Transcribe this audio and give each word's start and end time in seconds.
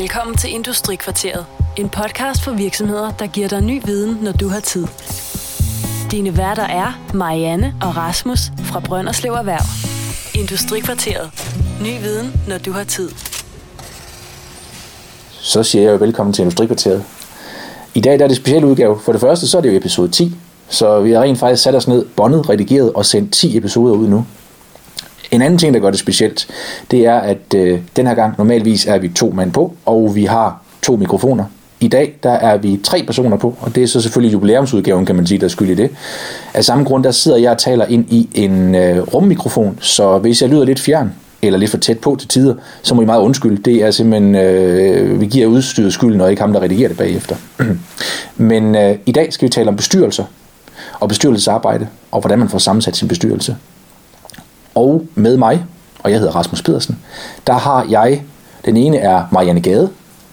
Velkommen 0.00 0.36
til 0.36 0.54
Industrikvarteret. 0.54 1.46
En 1.76 1.88
podcast 1.88 2.44
for 2.44 2.52
virksomheder, 2.52 3.10
der 3.10 3.26
giver 3.26 3.48
dig 3.48 3.60
ny 3.60 3.82
viden, 3.84 4.18
når 4.22 4.32
du 4.32 4.48
har 4.48 4.60
tid. 4.60 4.86
Dine 6.10 6.36
værter 6.36 6.62
er 6.62 7.00
Marianne 7.14 7.74
og 7.82 7.96
Rasmus 7.96 8.38
fra 8.58 8.80
Brønderslev 8.80 9.32
Erhverv. 9.32 9.66
Industrikvarteret. 10.40 11.30
Ny 11.80 12.00
viden, 12.02 12.32
når 12.48 12.58
du 12.58 12.72
har 12.72 12.84
tid. 12.84 13.10
Så 15.30 15.62
siger 15.62 15.82
jeg 15.82 15.92
jo 15.92 15.96
velkommen 15.96 16.32
til 16.32 16.42
Industrikvarteret. 16.42 17.04
I 17.94 18.00
dag 18.00 18.18
der 18.18 18.24
er 18.24 18.28
det 18.28 18.36
speciel 18.36 18.64
udgave. 18.64 19.00
For 19.00 19.12
det 19.12 19.20
første 19.20 19.48
så 19.48 19.58
er 19.58 19.62
det 19.62 19.72
jo 19.72 19.76
episode 19.76 20.08
10. 20.08 20.34
Så 20.68 21.00
vi 21.00 21.12
har 21.12 21.22
rent 21.22 21.38
faktisk 21.38 21.62
sat 21.62 21.74
os 21.74 21.88
ned, 21.88 22.04
bondet, 22.04 22.48
redigeret 22.48 22.92
og 22.92 23.06
sendt 23.06 23.32
10 23.32 23.56
episoder 23.56 23.94
ud 23.94 24.08
nu. 24.08 24.26
En 25.30 25.42
anden 25.42 25.58
ting, 25.58 25.74
der 25.74 25.80
gør 25.80 25.90
det 25.90 25.98
specielt, 25.98 26.48
det 26.90 27.06
er, 27.06 27.14
at 27.14 27.54
øh, 27.54 27.80
den 27.96 28.06
her 28.06 28.14
gang 28.14 28.34
normalvis 28.38 28.86
er 28.86 28.98
vi 28.98 29.08
to 29.08 29.30
mand 29.30 29.52
på, 29.52 29.74
og 29.86 30.14
vi 30.14 30.24
har 30.24 30.62
to 30.82 30.96
mikrofoner. 30.96 31.44
I 31.80 31.88
dag 31.88 32.14
der 32.22 32.30
er 32.30 32.56
vi 32.56 32.80
tre 32.84 33.02
personer 33.02 33.36
på, 33.36 33.54
og 33.60 33.74
det 33.74 33.82
er 33.82 33.86
så 33.86 34.00
selvfølgelig 34.00 34.32
jubilæumsudgaven, 34.32 35.06
kan 35.06 35.16
man 35.16 35.26
sige, 35.26 35.38
der 35.38 35.44
er 35.44 35.48
skyld 35.48 35.70
i 35.70 35.74
det. 35.74 35.90
Af 36.54 36.64
samme 36.64 36.84
grund, 36.84 37.04
der 37.04 37.10
sidder 37.10 37.38
jeg 37.38 37.50
og 37.50 37.58
taler 37.58 37.86
ind 37.86 38.12
i 38.12 38.28
en 38.34 38.74
øh, 38.74 39.02
rummikrofon, 39.02 39.78
så 39.80 40.18
hvis 40.18 40.42
jeg 40.42 40.50
lyder 40.50 40.64
lidt 40.64 40.80
fjern, 40.80 41.12
eller 41.42 41.58
lidt 41.58 41.70
for 41.70 41.78
tæt 41.78 41.98
på 41.98 42.16
til 42.20 42.28
tider, 42.28 42.54
så 42.82 42.94
må 42.94 43.02
I 43.02 43.04
meget 43.04 43.20
undskylde. 43.20 43.62
Det 43.62 43.74
er 43.74 43.90
simpelthen, 43.90 44.34
øh, 44.34 45.20
vi 45.20 45.26
giver 45.26 45.46
udstyret 45.46 45.92
skylden, 45.92 46.20
og 46.20 46.30
ikke 46.30 46.42
ham, 46.42 46.52
der 46.52 46.62
redigerer 46.62 46.88
det 46.88 46.96
bagefter. 46.96 47.36
Men 48.36 48.74
øh, 48.74 48.96
i 49.06 49.12
dag 49.12 49.32
skal 49.32 49.46
vi 49.46 49.50
tale 49.50 49.68
om 49.68 49.76
bestyrelser, 49.76 50.24
og 51.00 51.08
bestyrelsesarbejde, 51.08 51.88
og 52.10 52.20
hvordan 52.20 52.38
man 52.38 52.48
får 52.48 52.58
sammensat 52.58 52.96
sin 52.96 53.08
bestyrelse. 53.08 53.56
Og 54.76 55.06
med 55.14 55.36
mig, 55.36 55.64
og 56.02 56.10
jeg 56.10 56.18
hedder 56.18 56.36
Rasmus 56.36 56.62
Pedersen, 56.62 56.98
der 57.46 57.52
har 57.52 57.86
jeg, 57.90 58.22
den 58.64 58.76
ene 58.76 58.96
er 58.96 59.24
Marianne 59.32 59.60
Gade. 59.60 59.90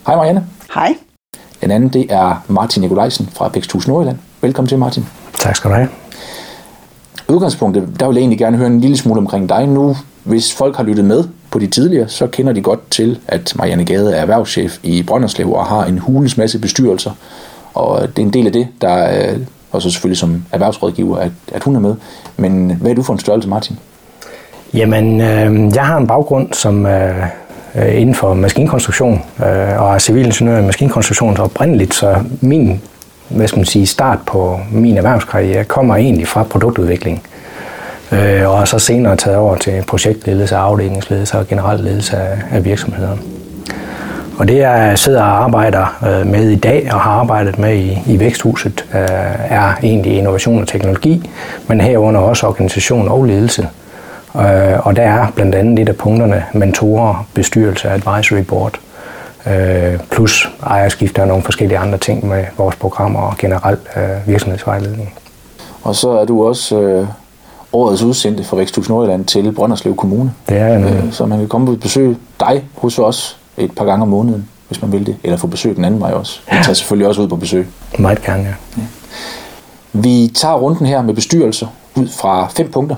Hej 0.08 0.16
Marianne. 0.16 0.46
Hej. 0.74 0.96
Den 1.62 1.72
anden, 1.72 1.90
det 1.90 2.06
er 2.10 2.44
Martin 2.48 2.82
Nikolajsen 2.82 3.30
fra 3.34 3.50
Væksthus 3.54 3.88
Nordjylland. 3.88 4.18
Velkommen 4.42 4.70
til, 4.70 4.78
Martin. 4.78 5.06
Tak 5.40 5.56
skal 5.56 5.70
du 5.72 5.76
have. 5.76 5.88
Udgangspunktet, 7.28 8.00
der 8.00 8.08
vil 8.08 8.16
jeg 8.16 8.22
egentlig 8.22 8.40
gerne 8.40 8.58
høre 8.58 8.68
en 8.68 8.82
lille 8.82 8.98
smule 8.98 9.18
omkring 9.18 9.50
dig 9.50 9.68
nu. 9.68 9.96
Hvis 10.24 10.54
folk 10.54 10.76
har 10.76 10.84
lyttet 10.84 11.06
med 11.06 11.24
på 11.52 11.60
de 11.60 11.68
tidligere, 11.68 12.10
så 12.10 12.28
kender 12.28 12.54
de 12.54 12.62
godt 12.62 12.92
til, 12.92 13.20
at 13.28 13.54
Marianne 13.56 13.86
Gade 13.86 14.14
er 14.16 14.22
erhvervschef 14.22 14.80
i 14.84 15.04
Brønderslev 15.04 15.54
og 15.54 15.66
har 15.66 15.86
en 15.86 15.98
hulens 15.98 16.38
masse 16.38 16.60
bestyrelser. 16.60 17.12
Og 17.74 18.02
det 18.02 18.20
er 18.20 18.26
en 18.26 18.34
del 18.34 18.46
af 18.46 18.52
det, 18.54 18.68
der 18.82 18.90
er, 18.90 19.38
og 19.72 19.82
så 19.82 19.90
selvfølgelig 19.90 20.18
som 20.18 20.46
erhvervsrådgiver, 20.52 21.18
at, 21.18 21.32
at 21.48 21.64
hun 21.64 21.76
er 21.76 21.80
med. 21.80 21.96
Men 22.38 22.78
hvad 22.82 22.92
er 22.92 22.96
du 22.96 23.04
for 23.04 23.14
en 23.14 23.20
størrelse, 23.20 23.50
Martin? 23.50 23.78
Jamen, 24.74 25.22
øh, 25.22 25.76
jeg 25.76 25.86
har 25.86 25.98
en 25.98 26.08
baggrund 26.08 26.54
som 26.54 26.86
øh, 26.86 27.16
inden 27.76 28.16
for 28.16 28.34
maskinkonstruktion 28.34 29.22
øh, 29.40 29.82
og 29.82 29.94
er 29.94 30.00
civilingeniør 30.00 30.58
i 30.58 30.66
maskinkonstruktion 30.66 31.36
så 31.36 31.44
oprindeligt, 31.44 31.94
så 31.94 32.16
min 32.42 32.82
hvad 33.30 33.48
skal 33.48 33.60
man 33.60 33.66
sige, 33.66 33.86
start 33.86 34.20
på 34.26 34.60
min 34.72 34.98
erhvervskarriere 34.98 35.64
kommer 35.64 35.96
egentlig 35.96 36.28
fra 36.28 36.44
produktudvikling. 36.44 37.24
Øh, 38.12 38.50
og 38.50 38.68
så 38.68 38.80
senere 38.80 39.16
taget 39.16 39.38
over 39.38 39.56
til 39.56 39.84
projektledelse, 39.88 40.56
afdelingsledelse 40.56 41.38
og 41.38 41.48
generelt 41.48 41.84
ledelse 41.84 42.18
af, 42.18 42.38
af 42.52 42.66
virksomheder. 42.66 43.18
Og 44.38 44.48
det 44.48 44.58
jeg 44.58 45.00
sidder 45.00 45.22
og 45.22 45.44
arbejder 45.44 46.00
øh, 46.08 46.28
med 46.28 46.50
i 46.50 46.56
dag 46.56 46.90
og 46.94 47.00
har 47.00 47.12
arbejdet 47.12 47.60
med 47.60 47.76
i, 47.76 47.98
i 48.08 48.20
Væksthuset 48.20 48.86
øh, 48.94 49.00
er 49.50 49.74
egentlig 49.84 50.18
innovation 50.18 50.62
og 50.62 50.68
teknologi, 50.68 51.30
men 51.68 51.82
herunder 51.82 52.22
også 52.22 52.48
organisation 52.48 53.08
og 53.08 53.24
ledelse. 53.24 53.68
Øh, 54.36 54.88
og 54.88 54.96
der 54.96 55.02
er 55.04 55.28
blandt 55.36 55.56
andet 55.56 55.80
et 55.80 55.90
af 55.90 55.96
punkterne 55.96 56.46
mentorer, 56.54 57.26
bestyrelse, 57.34 57.90
advisory 57.90 58.40
board, 58.40 58.80
øh, 59.48 60.00
plus 60.12 60.50
ejerskifter 60.64 61.22
og 61.22 61.28
nogle 61.28 61.44
forskellige 61.44 61.78
andre 61.78 61.98
ting 61.98 62.28
med 62.28 62.46
vores 62.58 62.76
programmer 62.76 63.20
og 63.20 63.38
generelt 63.38 63.82
øh, 63.96 64.28
virksomhedsvejledning. 64.28 65.14
Og 65.84 65.96
så 65.96 66.10
er 66.10 66.26
du 66.26 66.48
også 66.48 66.80
øh, 66.80 67.08
årets 67.74 68.02
udsendte 68.02 68.44
for 68.44 68.58
Væksthus 68.58 68.90
Nordjylland 68.90 69.26
til 69.26 69.52
Brønderslev 69.52 69.96
Kommune. 69.96 70.34
Det 70.50 70.58
er 70.58 70.76
en, 70.76 70.84
øh, 70.84 71.12
så 71.12 71.26
man 71.26 71.40
kan 71.40 71.48
komme 71.48 71.72
og 71.72 71.80
besøge 71.80 72.18
dig 72.40 72.64
hos 72.78 73.00
os 73.00 73.38
et 73.58 73.72
par 73.76 73.86
gange 73.86 74.04
om 74.04 74.08
måneden, 74.08 74.50
hvis 74.68 74.82
man 74.82 74.92
vil 74.92 75.06
det. 75.06 75.16
Eller 75.24 75.38
få 75.38 75.48
besøg 75.48 75.76
den 75.76 75.86
anden 75.86 76.02
vej 76.02 76.12
også. 76.12 76.40
Vi 76.52 76.58
tager 76.64 76.74
selvfølgelig 76.74 77.08
også 77.08 77.22
ud 77.22 77.28
på 77.28 77.36
besøg. 77.36 77.68
Meget 78.00 78.22
gerne, 78.22 78.44
ja. 78.44 78.54
ja. 78.78 78.84
Vi 79.94 80.32
tager 80.36 80.56
runden 80.56 80.86
her 80.86 81.02
med 81.02 81.14
bestyrelser 81.14 81.68
ud 81.96 82.08
fra 82.08 82.48
fem 82.48 82.72
punkter. 82.72 82.96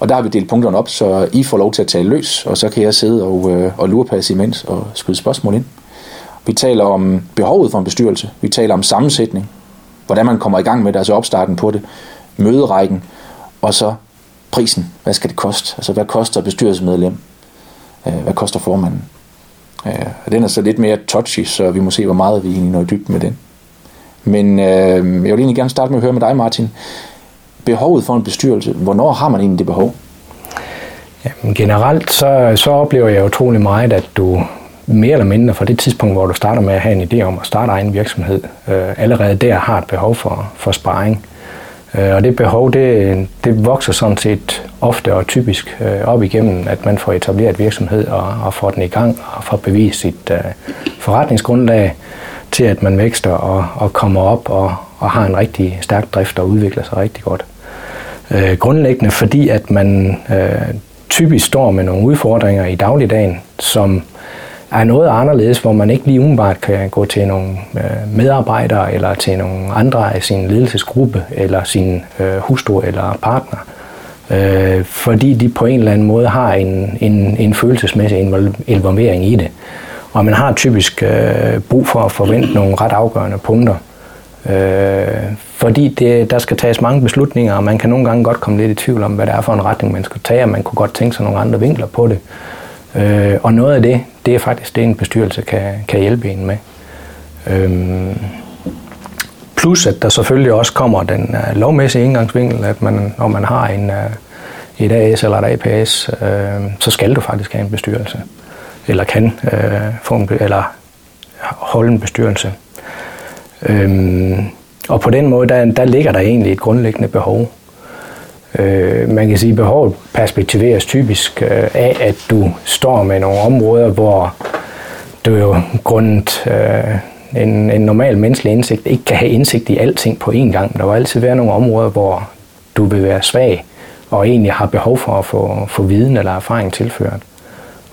Og 0.00 0.08
der 0.08 0.14
har 0.14 0.22
vi 0.22 0.28
delt 0.28 0.48
punkterne 0.48 0.78
op, 0.78 0.88
så 0.88 1.28
I 1.32 1.44
får 1.44 1.58
lov 1.58 1.72
til 1.72 1.82
at 1.82 1.88
tale 1.88 2.08
løs, 2.08 2.46
og 2.46 2.58
så 2.58 2.68
kan 2.68 2.82
jeg 2.82 2.94
sidde 2.94 3.24
og, 3.24 3.50
øh, 3.50 3.72
og 3.78 3.88
lurpasse 3.88 4.34
imens 4.34 4.64
og 4.64 4.86
skyde 4.94 5.16
spørgsmål 5.16 5.54
ind. 5.54 5.64
Vi 6.46 6.52
taler 6.52 6.84
om 6.84 7.22
behovet 7.34 7.70
for 7.70 7.78
en 7.78 7.84
bestyrelse. 7.84 8.30
Vi 8.40 8.48
taler 8.48 8.74
om 8.74 8.82
sammensætning. 8.82 9.50
Hvordan 10.06 10.26
man 10.26 10.38
kommer 10.38 10.58
i 10.58 10.62
gang 10.62 10.82
med 10.82 10.92
det, 10.92 10.98
altså 10.98 11.12
opstarten 11.12 11.56
på 11.56 11.70
det. 11.70 11.82
Møderækken. 12.36 13.02
Og 13.62 13.74
så 13.74 13.94
prisen. 14.50 14.92
Hvad 15.04 15.14
skal 15.14 15.30
det 15.30 15.36
koste? 15.36 15.74
Altså 15.76 15.92
hvad 15.92 16.04
koster 16.04 16.40
bestyrelsesmedlem? 16.40 17.16
Øh, 18.06 18.14
hvad 18.14 18.32
koster 18.32 18.58
formanden? 18.58 19.02
Øh, 19.86 20.06
og 20.26 20.32
den 20.32 20.44
er 20.44 20.48
så 20.48 20.62
lidt 20.62 20.78
mere 20.78 20.98
touchy, 21.08 21.44
så 21.44 21.70
vi 21.70 21.80
må 21.80 21.90
se, 21.90 22.04
hvor 22.04 22.14
meget 22.14 22.44
vi 22.44 22.48
egentlig 22.48 22.72
når 22.72 22.80
i 22.80 22.84
dybden 22.84 23.12
med 23.12 23.20
den. 23.20 23.38
Men 24.24 24.58
øh, 24.58 24.66
jeg 24.66 25.02
vil 25.02 25.32
egentlig 25.32 25.56
gerne 25.56 25.70
starte 25.70 25.92
med 25.92 25.98
at 25.98 26.02
høre 26.02 26.12
med 26.12 26.20
dig, 26.20 26.36
Martin 26.36 26.70
behovet 27.64 28.04
for 28.04 28.16
en 28.16 28.24
bestyrelse? 28.24 28.72
Hvornår 28.72 29.12
har 29.12 29.28
man 29.28 29.40
egentlig 29.40 29.58
det 29.58 29.66
behov? 29.66 29.94
Jamen, 31.24 31.54
generelt 31.54 32.12
så, 32.12 32.52
så 32.56 32.70
oplever 32.70 33.08
jeg 33.08 33.24
utrolig 33.24 33.60
meget, 33.60 33.92
at 33.92 34.10
du 34.16 34.42
mere 34.86 35.12
eller 35.12 35.24
mindre 35.24 35.54
fra 35.54 35.64
det 35.64 35.78
tidspunkt, 35.78 36.14
hvor 36.14 36.26
du 36.26 36.34
starter 36.34 36.62
med 36.62 36.74
at 36.74 36.80
have 36.80 37.02
en 37.02 37.08
idé 37.12 37.22
om 37.22 37.38
at 37.40 37.46
starte 37.46 37.72
egen 37.72 37.94
virksomhed, 37.94 38.42
øh, 38.68 38.88
allerede 38.96 39.34
der 39.34 39.54
har 39.54 39.78
et 39.78 39.84
behov 39.84 40.14
for, 40.14 40.50
for 40.54 40.72
sparring. 40.72 41.26
Øh, 41.94 42.14
og 42.14 42.24
det 42.24 42.36
behov, 42.36 42.72
det, 42.72 43.28
det 43.44 43.64
vokser 43.64 43.92
sådan 43.92 44.16
set 44.16 44.70
ofte 44.80 45.14
og 45.14 45.26
typisk 45.26 45.76
øh, 45.80 46.08
op 46.08 46.22
igennem, 46.22 46.68
at 46.68 46.84
man 46.84 46.98
får 46.98 47.12
etableret 47.12 47.58
virksomhed 47.58 48.06
og, 48.06 48.34
og 48.44 48.54
får 48.54 48.70
den 48.70 48.82
i 48.82 48.88
gang 48.88 49.20
og 49.32 49.44
får 49.44 49.56
bevist 49.56 50.00
sit 50.00 50.30
øh, 50.30 50.38
forretningsgrundlag 50.98 51.94
til, 52.50 52.64
at 52.64 52.82
man 52.82 52.98
vækster 52.98 53.30
og, 53.30 53.66
og 53.74 53.92
kommer 53.92 54.20
op 54.20 54.50
og, 54.50 54.74
og 55.00 55.10
har 55.10 55.26
en 55.26 55.36
rigtig 55.36 55.78
stærk 55.80 56.14
drift 56.14 56.38
og 56.38 56.48
udvikler 56.48 56.82
sig 56.82 56.96
rigtig 56.96 57.24
godt. 57.24 57.44
Øh, 58.30 58.56
grundlæggende 58.56 59.10
fordi, 59.10 59.48
at 59.48 59.70
man 59.70 60.18
øh, 60.30 60.74
typisk 61.08 61.46
står 61.46 61.70
med 61.70 61.84
nogle 61.84 62.06
udfordringer 62.06 62.66
i 62.66 62.74
dagligdagen, 62.74 63.40
som 63.58 64.02
er 64.70 64.84
noget 64.84 65.08
anderledes, 65.08 65.58
hvor 65.58 65.72
man 65.72 65.90
ikke 65.90 66.06
lige 66.06 66.20
umiddelbart 66.20 66.60
kan 66.60 66.88
gå 66.88 67.04
til 67.04 67.26
nogle 67.26 67.48
øh, 67.74 68.16
medarbejdere 68.16 68.94
eller 68.94 69.14
til 69.14 69.38
nogle 69.38 69.72
andre 69.72 70.14
af 70.14 70.22
sin 70.22 70.48
ledelsesgruppe 70.48 71.24
eller 71.30 71.64
sin 71.64 72.02
øh, 72.20 72.36
hustru 72.36 72.80
eller 72.80 73.18
partner. 73.22 73.58
Øh, 74.30 74.84
fordi 74.84 75.34
de 75.34 75.48
på 75.48 75.66
en 75.66 75.78
eller 75.78 75.92
anden 75.92 76.06
måde 76.06 76.28
har 76.28 76.52
en, 76.52 76.98
en, 77.00 77.36
en 77.38 77.54
følelsesmæssig 77.54 78.18
involvering 78.66 79.26
i 79.26 79.36
det. 79.36 79.48
Og 80.12 80.24
man 80.24 80.34
har 80.34 80.52
typisk 80.52 81.02
øh, 81.02 81.60
brug 81.60 81.86
for 81.86 82.00
at 82.00 82.12
forvente 82.12 82.54
nogle 82.54 82.74
ret 82.74 82.92
afgørende 82.92 83.38
punkter 83.38 83.74
Øh, 84.46 85.32
fordi 85.54 85.88
det, 85.88 86.30
der 86.30 86.38
skal 86.38 86.56
tages 86.56 86.80
mange 86.80 87.02
beslutninger, 87.02 87.54
og 87.54 87.64
man 87.64 87.78
kan 87.78 87.90
nogle 87.90 88.04
gange 88.04 88.24
godt 88.24 88.40
komme 88.40 88.58
lidt 88.58 88.70
i 88.70 88.74
tvivl 88.74 89.02
om, 89.02 89.12
hvad 89.12 89.26
det 89.26 89.34
er 89.34 89.40
for 89.40 89.54
en 89.54 89.64
retning, 89.64 89.92
man 89.92 90.04
skal 90.04 90.20
tage, 90.24 90.42
og 90.42 90.48
man 90.48 90.62
kunne 90.62 90.76
godt 90.76 90.94
tænke 90.94 91.16
sig 91.16 91.24
nogle 91.24 91.38
andre 91.38 91.60
vinkler 91.60 91.86
på 91.86 92.08
det. 92.08 92.18
Øh, 92.94 93.38
og 93.42 93.54
noget 93.54 93.74
af 93.74 93.82
det, 93.82 94.00
det 94.26 94.34
er 94.34 94.38
faktisk 94.38 94.76
det, 94.76 94.84
en 94.84 94.94
bestyrelse 94.94 95.42
kan, 95.42 95.74
kan 95.88 96.00
hjælpe 96.00 96.30
en 96.30 96.46
med. 96.46 96.56
Øh, 97.46 98.16
plus 99.56 99.86
at 99.86 100.02
der 100.02 100.08
selvfølgelig 100.08 100.52
også 100.52 100.72
kommer 100.72 101.02
den 101.02 101.36
uh, 101.50 101.56
lovmæssige 101.56 102.04
indgangsvinkel, 102.04 102.64
at 102.64 102.82
man, 102.82 103.14
når 103.18 103.28
man 103.28 103.44
har 103.44 103.66
en, 103.66 103.90
uh, 103.90 103.96
et 104.78 104.92
AS 104.92 105.24
eller 105.24 105.38
et 105.38 105.66
APS, 105.66 106.10
uh, 106.22 106.28
øh, 106.28 106.60
så 106.78 106.90
skal 106.90 107.14
du 107.14 107.20
faktisk 107.20 107.52
have 107.52 107.64
en 107.64 107.70
bestyrelse. 107.70 108.20
Eller 108.86 109.04
kan 109.04 109.32
uh, 109.42 109.94
få 110.02 110.14
en, 110.14 110.28
eller 110.40 110.62
holde 111.40 111.92
en 111.92 112.00
bestyrelse. 112.00 112.52
Øhm, 113.68 114.44
og 114.88 115.00
på 115.00 115.10
den 115.10 115.26
måde, 115.26 115.48
der, 115.48 115.64
der 115.64 115.84
ligger 115.84 116.12
der 116.12 116.20
egentlig 116.20 116.52
et 116.52 116.60
grundlæggende 116.60 117.08
behov. 117.08 117.50
Øh, 118.58 119.08
man 119.08 119.28
kan 119.28 119.38
sige, 119.38 119.50
at 119.50 119.56
behovet 119.56 119.94
perspektiveres 120.14 120.84
typisk 120.84 121.42
øh, 121.42 121.68
af, 121.74 121.96
at 122.00 122.16
du 122.30 122.50
står 122.64 123.02
med 123.02 123.20
nogle 123.20 123.40
områder, 123.40 123.88
hvor 123.88 124.34
du 125.26 125.36
jo 125.36 125.56
grundet 125.84 126.46
øh, 126.46 127.42
en, 127.42 127.70
en 127.70 127.80
normal 127.80 128.18
menneskelig 128.18 128.52
indsigt 128.52 128.86
ikke 128.86 129.04
kan 129.04 129.16
have 129.16 129.30
indsigt 129.30 129.70
i 129.70 129.76
alting 129.76 130.18
på 130.18 130.30
én 130.30 130.52
gang. 130.52 130.78
Der 130.78 130.86
vil 130.86 130.94
altid 130.94 131.20
være 131.20 131.36
nogle 131.36 131.52
områder, 131.52 131.90
hvor 131.90 132.30
du 132.76 132.84
vil 132.84 133.02
være 133.02 133.22
svag 133.22 133.64
og 134.10 134.28
egentlig 134.28 134.52
har 134.52 134.66
behov 134.66 134.98
for 134.98 135.12
at 135.12 135.24
få, 135.24 135.66
få 135.68 135.82
viden 135.82 136.16
eller 136.16 136.32
erfaring 136.32 136.72
tilført. 136.72 137.20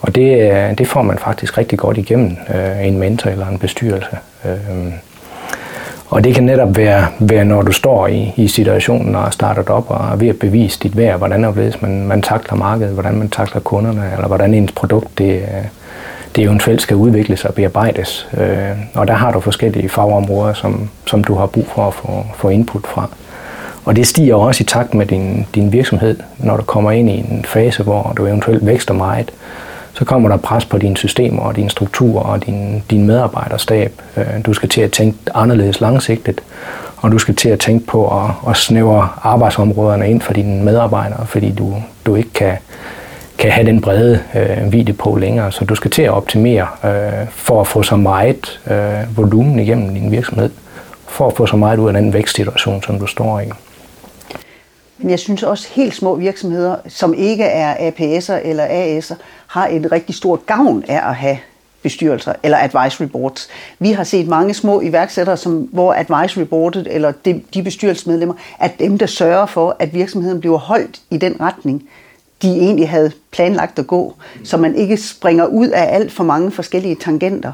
Og 0.02 0.16
det, 0.16 0.52
øh, 0.52 0.78
det 0.78 0.88
får 0.88 1.02
man 1.02 1.18
faktisk 1.18 1.58
rigtig 1.58 1.80
godt 1.80 1.98
igennem 1.98 2.38
øh, 2.56 2.88
en 2.88 3.00
mentor 3.00 3.30
eller 3.30 3.48
en 3.48 3.60
bestyrelse. 3.60 4.18
Øh, 4.46 4.94
og 6.10 6.24
det 6.24 6.36
kan 6.36 6.44
netop 6.44 6.78
være, 6.78 7.08
være 7.20 7.46
når 7.46 7.62
du 7.62 7.72
står 7.72 8.08
i, 8.08 8.34
i 8.36 8.48
situationen 8.48 9.16
og 9.16 9.34
starter 9.34 9.72
op 9.72 9.86
og 9.92 10.12
er 10.12 10.16
ved 10.16 10.28
at 10.28 10.40
bevise 10.40 10.80
dit 10.84 10.98
værd, 10.98 11.18
hvordan 11.18 11.44
er 11.44 11.52
det, 11.52 11.82
man, 11.82 12.08
man 12.08 12.22
takler 12.22 12.58
markedet, 12.58 12.94
hvordan 12.94 13.16
man 13.16 13.30
takler 13.30 13.62
kunderne, 13.62 14.12
eller 14.14 14.28
hvordan 14.28 14.54
ens 14.54 14.72
produkt 14.72 15.18
det, 15.18 15.42
det 16.36 16.44
eventuelt 16.44 16.82
skal 16.82 16.96
udvikles 16.96 17.46
og 17.46 17.54
bearbejdes. 17.54 18.28
Øh, 18.38 18.78
og 18.94 19.08
der 19.08 19.14
har 19.14 19.32
du 19.32 19.40
forskellige 19.40 19.90
fagområder, 19.90 20.54
som, 20.54 20.90
som 21.06 21.24
du 21.24 21.36
har 21.36 21.46
brug 21.46 21.66
for 21.76 21.88
at 21.88 21.94
få, 21.94 22.26
få 22.36 22.50
input 22.50 22.88
fra. 22.88 23.10
Og 23.86 23.96
det 23.96 24.08
stiger 24.08 24.36
også 24.36 24.64
i 24.64 24.66
takt 24.66 24.94
med 24.94 25.06
din, 25.06 25.46
din 25.56 25.72
virksomhed, 25.72 26.20
når 26.38 26.58
du 26.58 26.64
kommer 26.64 26.92
ind 26.92 27.10
i 27.10 27.18
en 27.18 27.46
fase, 27.46 27.84
hvor 27.84 28.14
du 28.18 28.26
eventuelt 28.26 28.66
vækster 28.66 28.94
meget. 28.94 29.32
Så 29.98 30.06
kommer 30.06 30.30
der 30.30 30.38
pres 30.38 30.66
på 30.66 30.78
dine 30.78 30.98
systemer 30.98 31.42
og 31.42 31.56
dine 31.56 31.70
strukturer 31.70 32.24
og 32.24 32.46
din, 32.46 32.84
din 32.92 33.08
medarbejderstab. 33.08 34.02
Øh, 34.18 34.26
du 34.46 34.54
skal 34.54 34.70
til 34.70 34.82
at 34.82 34.92
tænke 34.92 35.18
anderledes 35.34 35.82
langsigtet, 35.82 36.42
og 36.98 37.12
du 37.12 37.18
skal 37.18 37.36
til 37.36 37.50
at 37.50 37.60
tænke 37.60 37.88
på 37.88 38.24
at, 38.24 38.32
at 38.50 38.58
snævre 38.58 39.10
arbejdsområderne 39.24 40.10
ind 40.10 40.22
for 40.22 40.34
dine 40.34 40.64
medarbejdere, 40.64 41.26
fordi 41.28 41.52
du, 41.52 41.76
du 42.06 42.16
ikke 42.16 42.34
kan, 42.34 42.58
kan 43.38 43.52
have 43.52 43.68
den 43.68 43.82
brede 43.82 44.20
øh, 44.36 44.72
video 44.72 44.96
på 45.00 45.16
længere. 45.16 45.52
Så 45.52 45.66
du 45.66 45.76
skal 45.76 45.92
til 45.92 46.02
at 46.02 46.12
optimere 46.12 46.68
øh, 46.84 47.28
for 47.30 47.62
at 47.62 47.68
få 47.68 47.84
så 47.84 47.96
meget 47.96 48.60
øh, 48.72 49.18
volumen 49.18 49.60
igennem 49.60 49.94
din 49.94 50.12
virksomhed, 50.12 50.50
for 51.08 51.28
at 51.28 51.34
få 51.36 51.46
så 51.46 51.58
meget 51.58 51.80
ud 51.80 51.88
af 51.88 51.94
den 51.94 52.14
vækstsituation, 52.14 52.84
som 52.84 53.00
du 53.00 53.08
står 53.08 53.40
i. 53.40 53.46
Men 54.98 55.10
jeg 55.10 55.20
synes 55.20 55.44
også, 55.44 55.68
helt 55.72 55.96
små 55.96 56.16
virksomheder, 56.16 56.76
som 56.88 57.14
ikke 57.14 57.44
er 57.44 57.92
APS'er 57.92 58.48
eller 58.48 58.66
AS'er, 58.66 59.16
har 59.48 59.68
en 59.68 59.92
rigtig 59.92 60.16
stor 60.16 60.36
gavn 60.36 60.84
af 60.88 61.10
at 61.10 61.16
have 61.16 61.38
bestyrelser 61.82 62.34
eller 62.44 62.58
advisory 62.58 63.06
boards. 63.06 63.48
Vi 63.80 63.92
har 63.92 64.04
set 64.04 64.28
mange 64.28 64.54
små 64.54 64.82
iværksættere, 64.82 65.38
som, 65.38 65.54
hvor 65.54 65.94
advisory 65.94 66.44
boardet 66.44 66.88
eller 66.90 67.12
de, 67.12 67.42
de 67.54 67.64
bestyrelsesmedlemmer 67.64 68.36
er 68.60 68.68
dem, 68.68 68.98
der 68.98 69.06
sørger 69.06 69.46
for, 69.46 69.76
at 69.80 69.94
virksomheden 69.94 70.40
bliver 70.40 70.58
holdt 70.58 71.02
i 71.10 71.18
den 71.18 71.42
retning, 71.42 71.84
de 72.42 72.48
egentlig 72.48 72.90
havde 72.90 73.12
planlagt 73.32 73.80
at 73.80 73.88
gå, 73.88 74.16
så 74.44 74.58
man 74.58 74.76
ikke 74.76 74.98
springer 74.98 75.46
ud 75.46 75.68
af 75.68 75.96
alt 75.96 76.12
for 76.12 76.24
mange 76.24 76.52
forskellige 76.52 76.96
tangenter. 76.96 77.52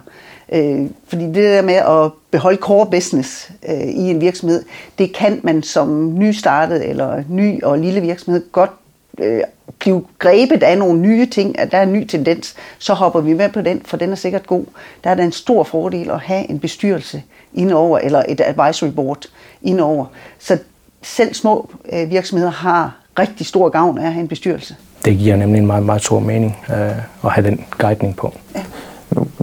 Øh, 0.54 0.90
fordi 1.08 1.26
det 1.26 1.36
der 1.36 1.62
med 1.62 1.74
at 1.74 2.12
beholde 2.32 2.58
core 2.58 2.86
business 2.86 3.52
øh, 3.70 3.82
i 3.82 4.10
en 4.10 4.22
virksomhed, 4.22 4.64
det 4.98 5.14
kan 5.16 5.40
man 5.44 5.64
som 5.64 6.14
nystartet 6.20 6.90
eller 6.90 7.24
ny 7.30 7.64
og 7.64 7.80
lille 7.80 8.02
virksomhed 8.02 8.52
godt 8.52 8.72
øh, 9.20 9.42
blive 9.80 10.04
grebet 10.20 10.64
af 10.64 10.78
nogle 10.78 11.00
nye 11.00 11.26
ting, 11.26 11.60
at 11.60 11.72
der 11.72 11.78
er 11.78 11.84
en 11.84 11.94
ny 11.94 12.06
tendens, 12.06 12.56
så 12.80 12.94
hopper 12.94 13.22
vi 13.22 13.34
med 13.34 13.50
på 13.50 13.62
den, 13.62 13.82
for 13.86 13.98
den 13.98 14.12
er 14.12 14.16
sikkert 14.16 14.48
god. 14.48 14.66
Der 15.04 15.10
er 15.10 15.16
der 15.16 15.24
en 15.24 15.32
stor 15.32 15.64
fordel 15.64 16.10
at 16.10 16.20
have 16.20 16.50
en 16.50 16.60
bestyrelse 16.60 17.24
indover, 17.54 18.00
eller 18.00 18.24
et 18.30 18.42
advisory 18.42 18.90
board 18.90 19.26
indover. 19.62 20.06
Så 20.40 20.58
selv 21.02 21.34
små 21.34 21.70
øh, 21.94 22.10
virksomheder 22.10 22.52
har 22.52 22.96
rigtig 23.20 23.46
stor 23.46 23.70
gavn 23.70 23.98
af 23.98 24.06
at 24.06 24.14
have 24.14 24.22
en 24.22 24.28
bestyrelse. 24.28 24.76
Det 25.06 25.18
giver 25.18 25.36
nemlig 25.36 25.60
en 25.60 25.68
meget, 25.68 25.86
meget 25.86 26.04
stor 26.04 26.20
mening 26.20 26.58
øh, 26.70 27.26
at 27.26 27.32
have 27.32 27.48
den 27.48 27.66
guidning 27.78 28.16
på. 28.16 28.34
Ja. 28.56 28.64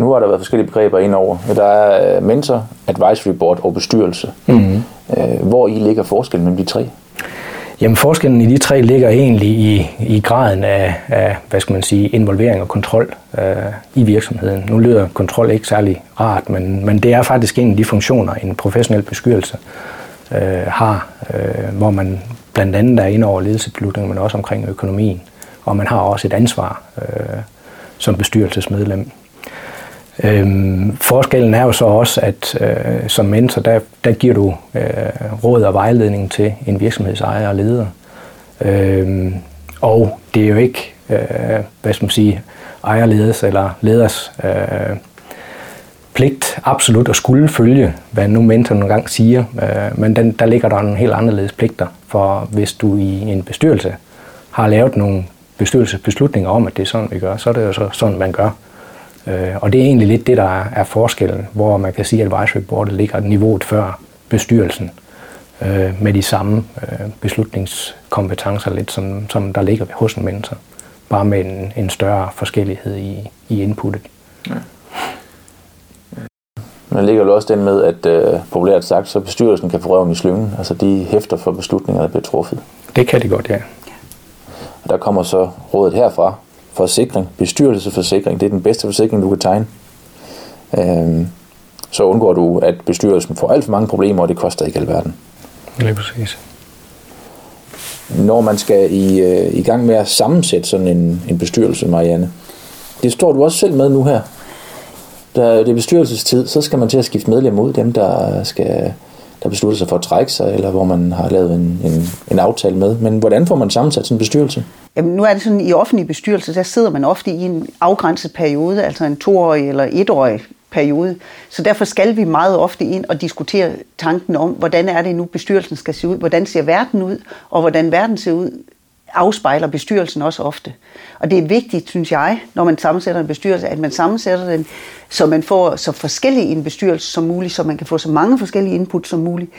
Nu, 0.00 0.12
har 0.12 0.20
der 0.20 0.26
været 0.26 0.40
forskellige 0.40 0.66
begreber 0.66 0.98
indover. 0.98 1.36
Der 1.54 1.64
er 1.64 2.16
øh, 2.16 2.22
mentor, 2.22 2.66
advisory 2.86 3.32
board 3.32 3.60
og 3.62 3.74
bestyrelse. 3.74 4.32
Mm-hmm. 4.46 4.82
Hvor 5.40 5.68
I 5.68 5.74
ligger 5.74 6.02
forskellen 6.02 6.44
mellem 6.44 6.64
de 6.64 6.70
tre? 6.72 6.88
Jamen 7.80 7.96
forskellen 7.96 8.40
i 8.40 8.46
de 8.46 8.58
tre 8.58 8.82
ligger 8.82 9.08
egentlig 9.08 9.48
i, 9.48 9.90
i 10.00 10.20
graden 10.20 10.64
af, 10.64 10.94
af, 11.08 11.36
hvad 11.50 11.60
skal 11.60 11.72
man 11.72 11.82
sige, 11.82 12.08
involvering 12.08 12.62
og 12.62 12.68
kontrol 12.68 13.14
øh, 13.38 13.44
i 13.94 14.02
virksomheden. 14.02 14.64
Nu 14.68 14.78
lyder 14.78 15.08
kontrol 15.14 15.50
ikke 15.50 15.68
særlig 15.68 16.02
rart, 16.20 16.48
men, 16.50 16.86
men 16.86 16.98
det 16.98 17.14
er 17.14 17.22
faktisk 17.22 17.58
en 17.58 17.70
af 17.70 17.76
de 17.76 17.84
funktioner, 17.84 18.34
en 18.34 18.54
professionel 18.54 19.02
bestyrelse 19.02 19.58
øh, 20.32 20.66
har, 20.66 21.08
øh, 21.34 21.78
hvor 21.78 21.90
man 21.90 22.20
blandt 22.54 22.76
andet 22.76 23.00
er 23.00 23.06
inde 23.06 23.26
over 23.26 23.40
ledelsesbeslutninger, 23.40 24.08
men 24.08 24.18
også 24.18 24.36
omkring 24.36 24.68
økonomien. 24.68 25.20
Og 25.64 25.76
man 25.76 25.86
har 25.86 25.98
også 25.98 26.26
et 26.26 26.32
ansvar 26.32 26.82
øh, 27.02 27.38
som 27.98 28.16
bestyrelsesmedlem. 28.16 29.10
Øhm, 30.24 30.96
forskellen 30.96 31.54
er 31.54 31.62
jo 31.62 31.72
så 31.72 31.84
også, 31.84 32.20
at 32.20 32.58
øh, 32.60 33.08
som 33.08 33.26
mentor, 33.26 33.62
der, 33.62 33.80
der 34.04 34.12
giver 34.12 34.34
du 34.34 34.54
øh, 34.74 34.82
råd 35.44 35.62
og 35.62 35.74
vejledning 35.74 36.30
til 36.30 36.54
en 36.66 36.80
virksomhedsejer 36.80 37.48
og 37.48 37.54
leder. 37.54 37.86
Øhm, 38.60 39.34
og 39.80 40.18
det 40.34 40.44
er 40.44 40.48
jo 40.48 40.56
ikke, 40.56 40.94
øh, 41.10 41.18
hvad 41.82 41.92
skal 41.92 42.04
man 42.04 42.10
sige, 42.10 42.42
ejerledes 42.84 43.42
eller 43.42 43.70
leders 43.80 44.32
øh, 44.44 44.96
pligt 46.14 46.58
absolut 46.64 47.08
at 47.08 47.16
skulle 47.16 47.48
følge, 47.48 47.94
hvad 48.10 48.28
nu 48.28 48.42
mentor 48.42 48.74
nogle 48.74 48.94
gange 48.94 49.08
siger, 49.08 49.44
øh, 49.62 50.00
men 50.00 50.16
den, 50.16 50.32
der 50.32 50.46
ligger 50.46 50.68
der 50.68 50.78
en 50.78 50.96
helt 50.96 51.12
anderledes 51.12 51.52
pligter, 51.52 51.86
for 52.06 52.48
hvis 52.52 52.72
du 52.72 52.96
i 52.96 53.20
en 53.20 53.42
bestyrelse 53.42 53.94
har 54.50 54.68
lavet 54.68 54.96
nogle 54.96 55.24
bestyrelsesbeslutninger 55.58 56.50
om, 56.50 56.66
at 56.66 56.76
det 56.76 56.82
er 56.82 56.86
sådan, 56.86 57.08
vi 57.10 57.18
gør, 57.18 57.36
så 57.36 57.50
er 57.50 57.54
det 57.54 57.64
jo 57.64 57.72
så 57.72 57.88
sådan, 57.92 58.18
man 58.18 58.32
gør. 58.32 58.50
Øh, 59.30 59.56
og 59.60 59.72
det 59.72 59.80
er 59.80 59.84
egentlig 59.84 60.08
lidt 60.08 60.26
det, 60.26 60.36
der 60.36 60.64
er 60.76 60.84
forskellen, 60.84 61.48
hvor 61.52 61.76
man 61.76 61.92
kan 61.92 62.04
sige, 62.04 62.24
at 62.24 62.32
advisory 62.32 62.62
boardet 62.62 62.94
ligger 62.94 63.20
niveauet 63.20 63.64
før 63.64 64.00
bestyrelsen 64.28 64.90
øh, 65.62 66.02
med 66.02 66.12
de 66.12 66.22
samme 66.22 66.64
øh, 66.82 67.08
beslutningskompetencer, 67.20 68.70
lidt 68.70 68.92
som, 68.92 69.30
som 69.30 69.52
der 69.52 69.62
ligger 69.62 69.86
hos 69.94 70.14
en 70.14 70.24
mentor, 70.24 70.56
bare 71.08 71.24
med 71.24 71.44
en, 71.44 71.72
en 71.76 71.90
større 71.90 72.28
forskellighed 72.34 72.96
i, 72.96 73.30
i 73.48 73.62
inputtet. 73.62 74.02
Ja. 74.48 74.54
Men 76.92 77.04
ligger 77.04 77.24
jo 77.24 77.34
også 77.34 77.54
den 77.54 77.64
med, 77.64 77.82
at 77.82 78.06
øh, 78.06 78.40
populært 78.52 78.84
sagt, 78.84 79.08
så 79.08 79.20
bestyrelsen 79.20 79.70
kan 79.70 79.80
få 79.80 79.88
røven 79.88 80.10
i 80.10 80.14
slyngen. 80.14 80.54
Altså 80.58 80.74
de 80.74 81.06
hæfter 81.10 81.36
for 81.36 81.52
beslutninger, 81.52 82.02
der 82.02 82.08
bliver 82.08 82.22
truffet. 82.22 82.60
Det 82.96 83.08
kan 83.08 83.22
de 83.22 83.28
godt, 83.28 83.48
ja. 83.50 83.58
Og 84.82 84.90
der 84.90 84.96
kommer 84.96 85.22
så 85.22 85.50
rådet 85.74 85.94
herfra, 85.94 86.34
forsikring, 86.72 87.28
bestyrelsesforsikring, 87.38 88.40
det 88.40 88.46
er 88.46 88.50
den 88.50 88.62
bedste 88.62 88.86
forsikring, 88.86 89.22
du 89.22 89.28
kan 89.28 89.38
tegne. 89.38 89.66
Øhm, 90.78 91.28
så 91.90 92.04
undgår 92.04 92.32
du, 92.32 92.58
at 92.58 92.74
bestyrelsen 92.86 93.36
får 93.36 93.48
alt 93.48 93.64
for 93.64 93.70
mange 93.70 93.88
problemer, 93.88 94.22
og 94.22 94.28
det 94.28 94.36
koster 94.36 94.64
ikke 94.64 94.78
alverden. 94.78 95.14
Lige 95.78 95.94
præcis. 95.94 96.38
Når 98.18 98.40
man 98.40 98.58
skal 98.58 98.92
i, 98.92 99.20
øh, 99.20 99.54
i 99.54 99.62
gang 99.62 99.86
med 99.86 99.94
at 99.94 100.08
sammensætte 100.08 100.68
sådan 100.68 100.88
en, 100.88 101.22
en 101.28 101.38
bestyrelse, 101.38 101.88
Marianne, 101.88 102.30
det 103.02 103.12
står 103.12 103.32
du 103.32 103.44
også 103.44 103.58
selv 103.58 103.74
med 103.74 103.88
nu 103.88 104.04
her. 104.04 104.20
Da 105.36 105.58
det 105.58 105.68
er 105.68 105.74
bestyrelsestid, 105.74 106.46
så 106.46 106.60
skal 106.60 106.78
man 106.78 106.88
til 106.88 106.98
at 106.98 107.04
skifte 107.04 107.30
medlem 107.30 107.58
ud, 107.58 107.72
dem 107.72 107.92
der 107.92 108.42
skal 108.44 108.92
der 109.42 109.48
beslutter 109.48 109.78
sig 109.78 109.88
for 109.88 109.96
at 109.96 110.02
trække 110.02 110.32
sig, 110.32 110.54
eller 110.54 110.70
hvor 110.70 110.84
man 110.84 111.12
har 111.12 111.28
lavet 111.28 111.54
en, 111.54 111.80
en, 111.84 112.10
en 112.30 112.38
aftale 112.38 112.76
med. 112.76 112.96
Men 112.96 113.18
hvordan 113.18 113.46
får 113.46 113.54
man 113.54 113.70
sammensat 113.70 114.06
sådan 114.06 114.14
en 114.14 114.18
bestyrelse? 114.18 114.64
Jamen, 114.96 115.16
nu 115.16 115.24
er 115.24 115.32
det 115.32 115.42
sådan, 115.42 115.60
i 115.60 115.72
offentlige 115.72 116.06
bestyrelser, 116.06 116.52
der 116.52 116.62
sidder 116.62 116.90
man 116.90 117.04
ofte 117.04 117.30
i 117.30 117.42
en 117.42 117.68
afgrænset 117.80 118.32
periode, 118.32 118.84
altså 118.84 119.04
en 119.04 119.16
toårig 119.16 119.68
eller 119.68 119.88
etårig 119.92 120.42
periode. 120.70 121.16
Så 121.50 121.62
derfor 121.62 121.84
skal 121.84 122.16
vi 122.16 122.24
meget 122.24 122.56
ofte 122.56 122.84
ind 122.84 123.04
og 123.04 123.20
diskutere 123.20 123.72
tanken 123.98 124.36
om, 124.36 124.50
hvordan 124.50 124.88
er 124.88 125.02
det 125.02 125.14
nu, 125.14 125.24
bestyrelsen 125.24 125.76
skal 125.76 125.94
se 125.94 126.08
ud, 126.08 126.16
hvordan 126.16 126.46
ser 126.46 126.62
verden 126.62 127.02
ud, 127.02 127.18
og 127.50 127.60
hvordan 127.60 127.92
verden 127.92 128.16
ser 128.16 128.32
ud, 128.32 128.50
afspejler 129.14 129.66
bestyrelsen 129.66 130.22
også 130.22 130.42
ofte. 130.42 130.72
Og 131.18 131.30
det 131.30 131.38
er 131.38 131.42
vigtigt, 131.42 131.88
synes 131.88 132.12
jeg, 132.12 132.40
når 132.54 132.64
man 132.64 132.78
sammensætter 132.78 133.20
en 133.20 133.26
bestyrelse, 133.26 133.68
at 133.68 133.78
man 133.78 133.90
sammensætter 133.90 134.50
den, 134.50 134.66
så 135.08 135.26
man 135.26 135.42
får 135.42 135.76
så 135.76 135.92
forskellige 135.92 136.46
en 136.46 136.64
bestyrelse 136.64 137.12
som 137.12 137.24
muligt, 137.24 137.52
så 137.52 137.62
man 137.62 137.76
kan 137.76 137.86
få 137.86 137.98
så 137.98 138.10
mange 138.10 138.38
forskellige 138.38 138.74
input 138.74 139.08
som 139.08 139.20
muligt. 139.20 139.50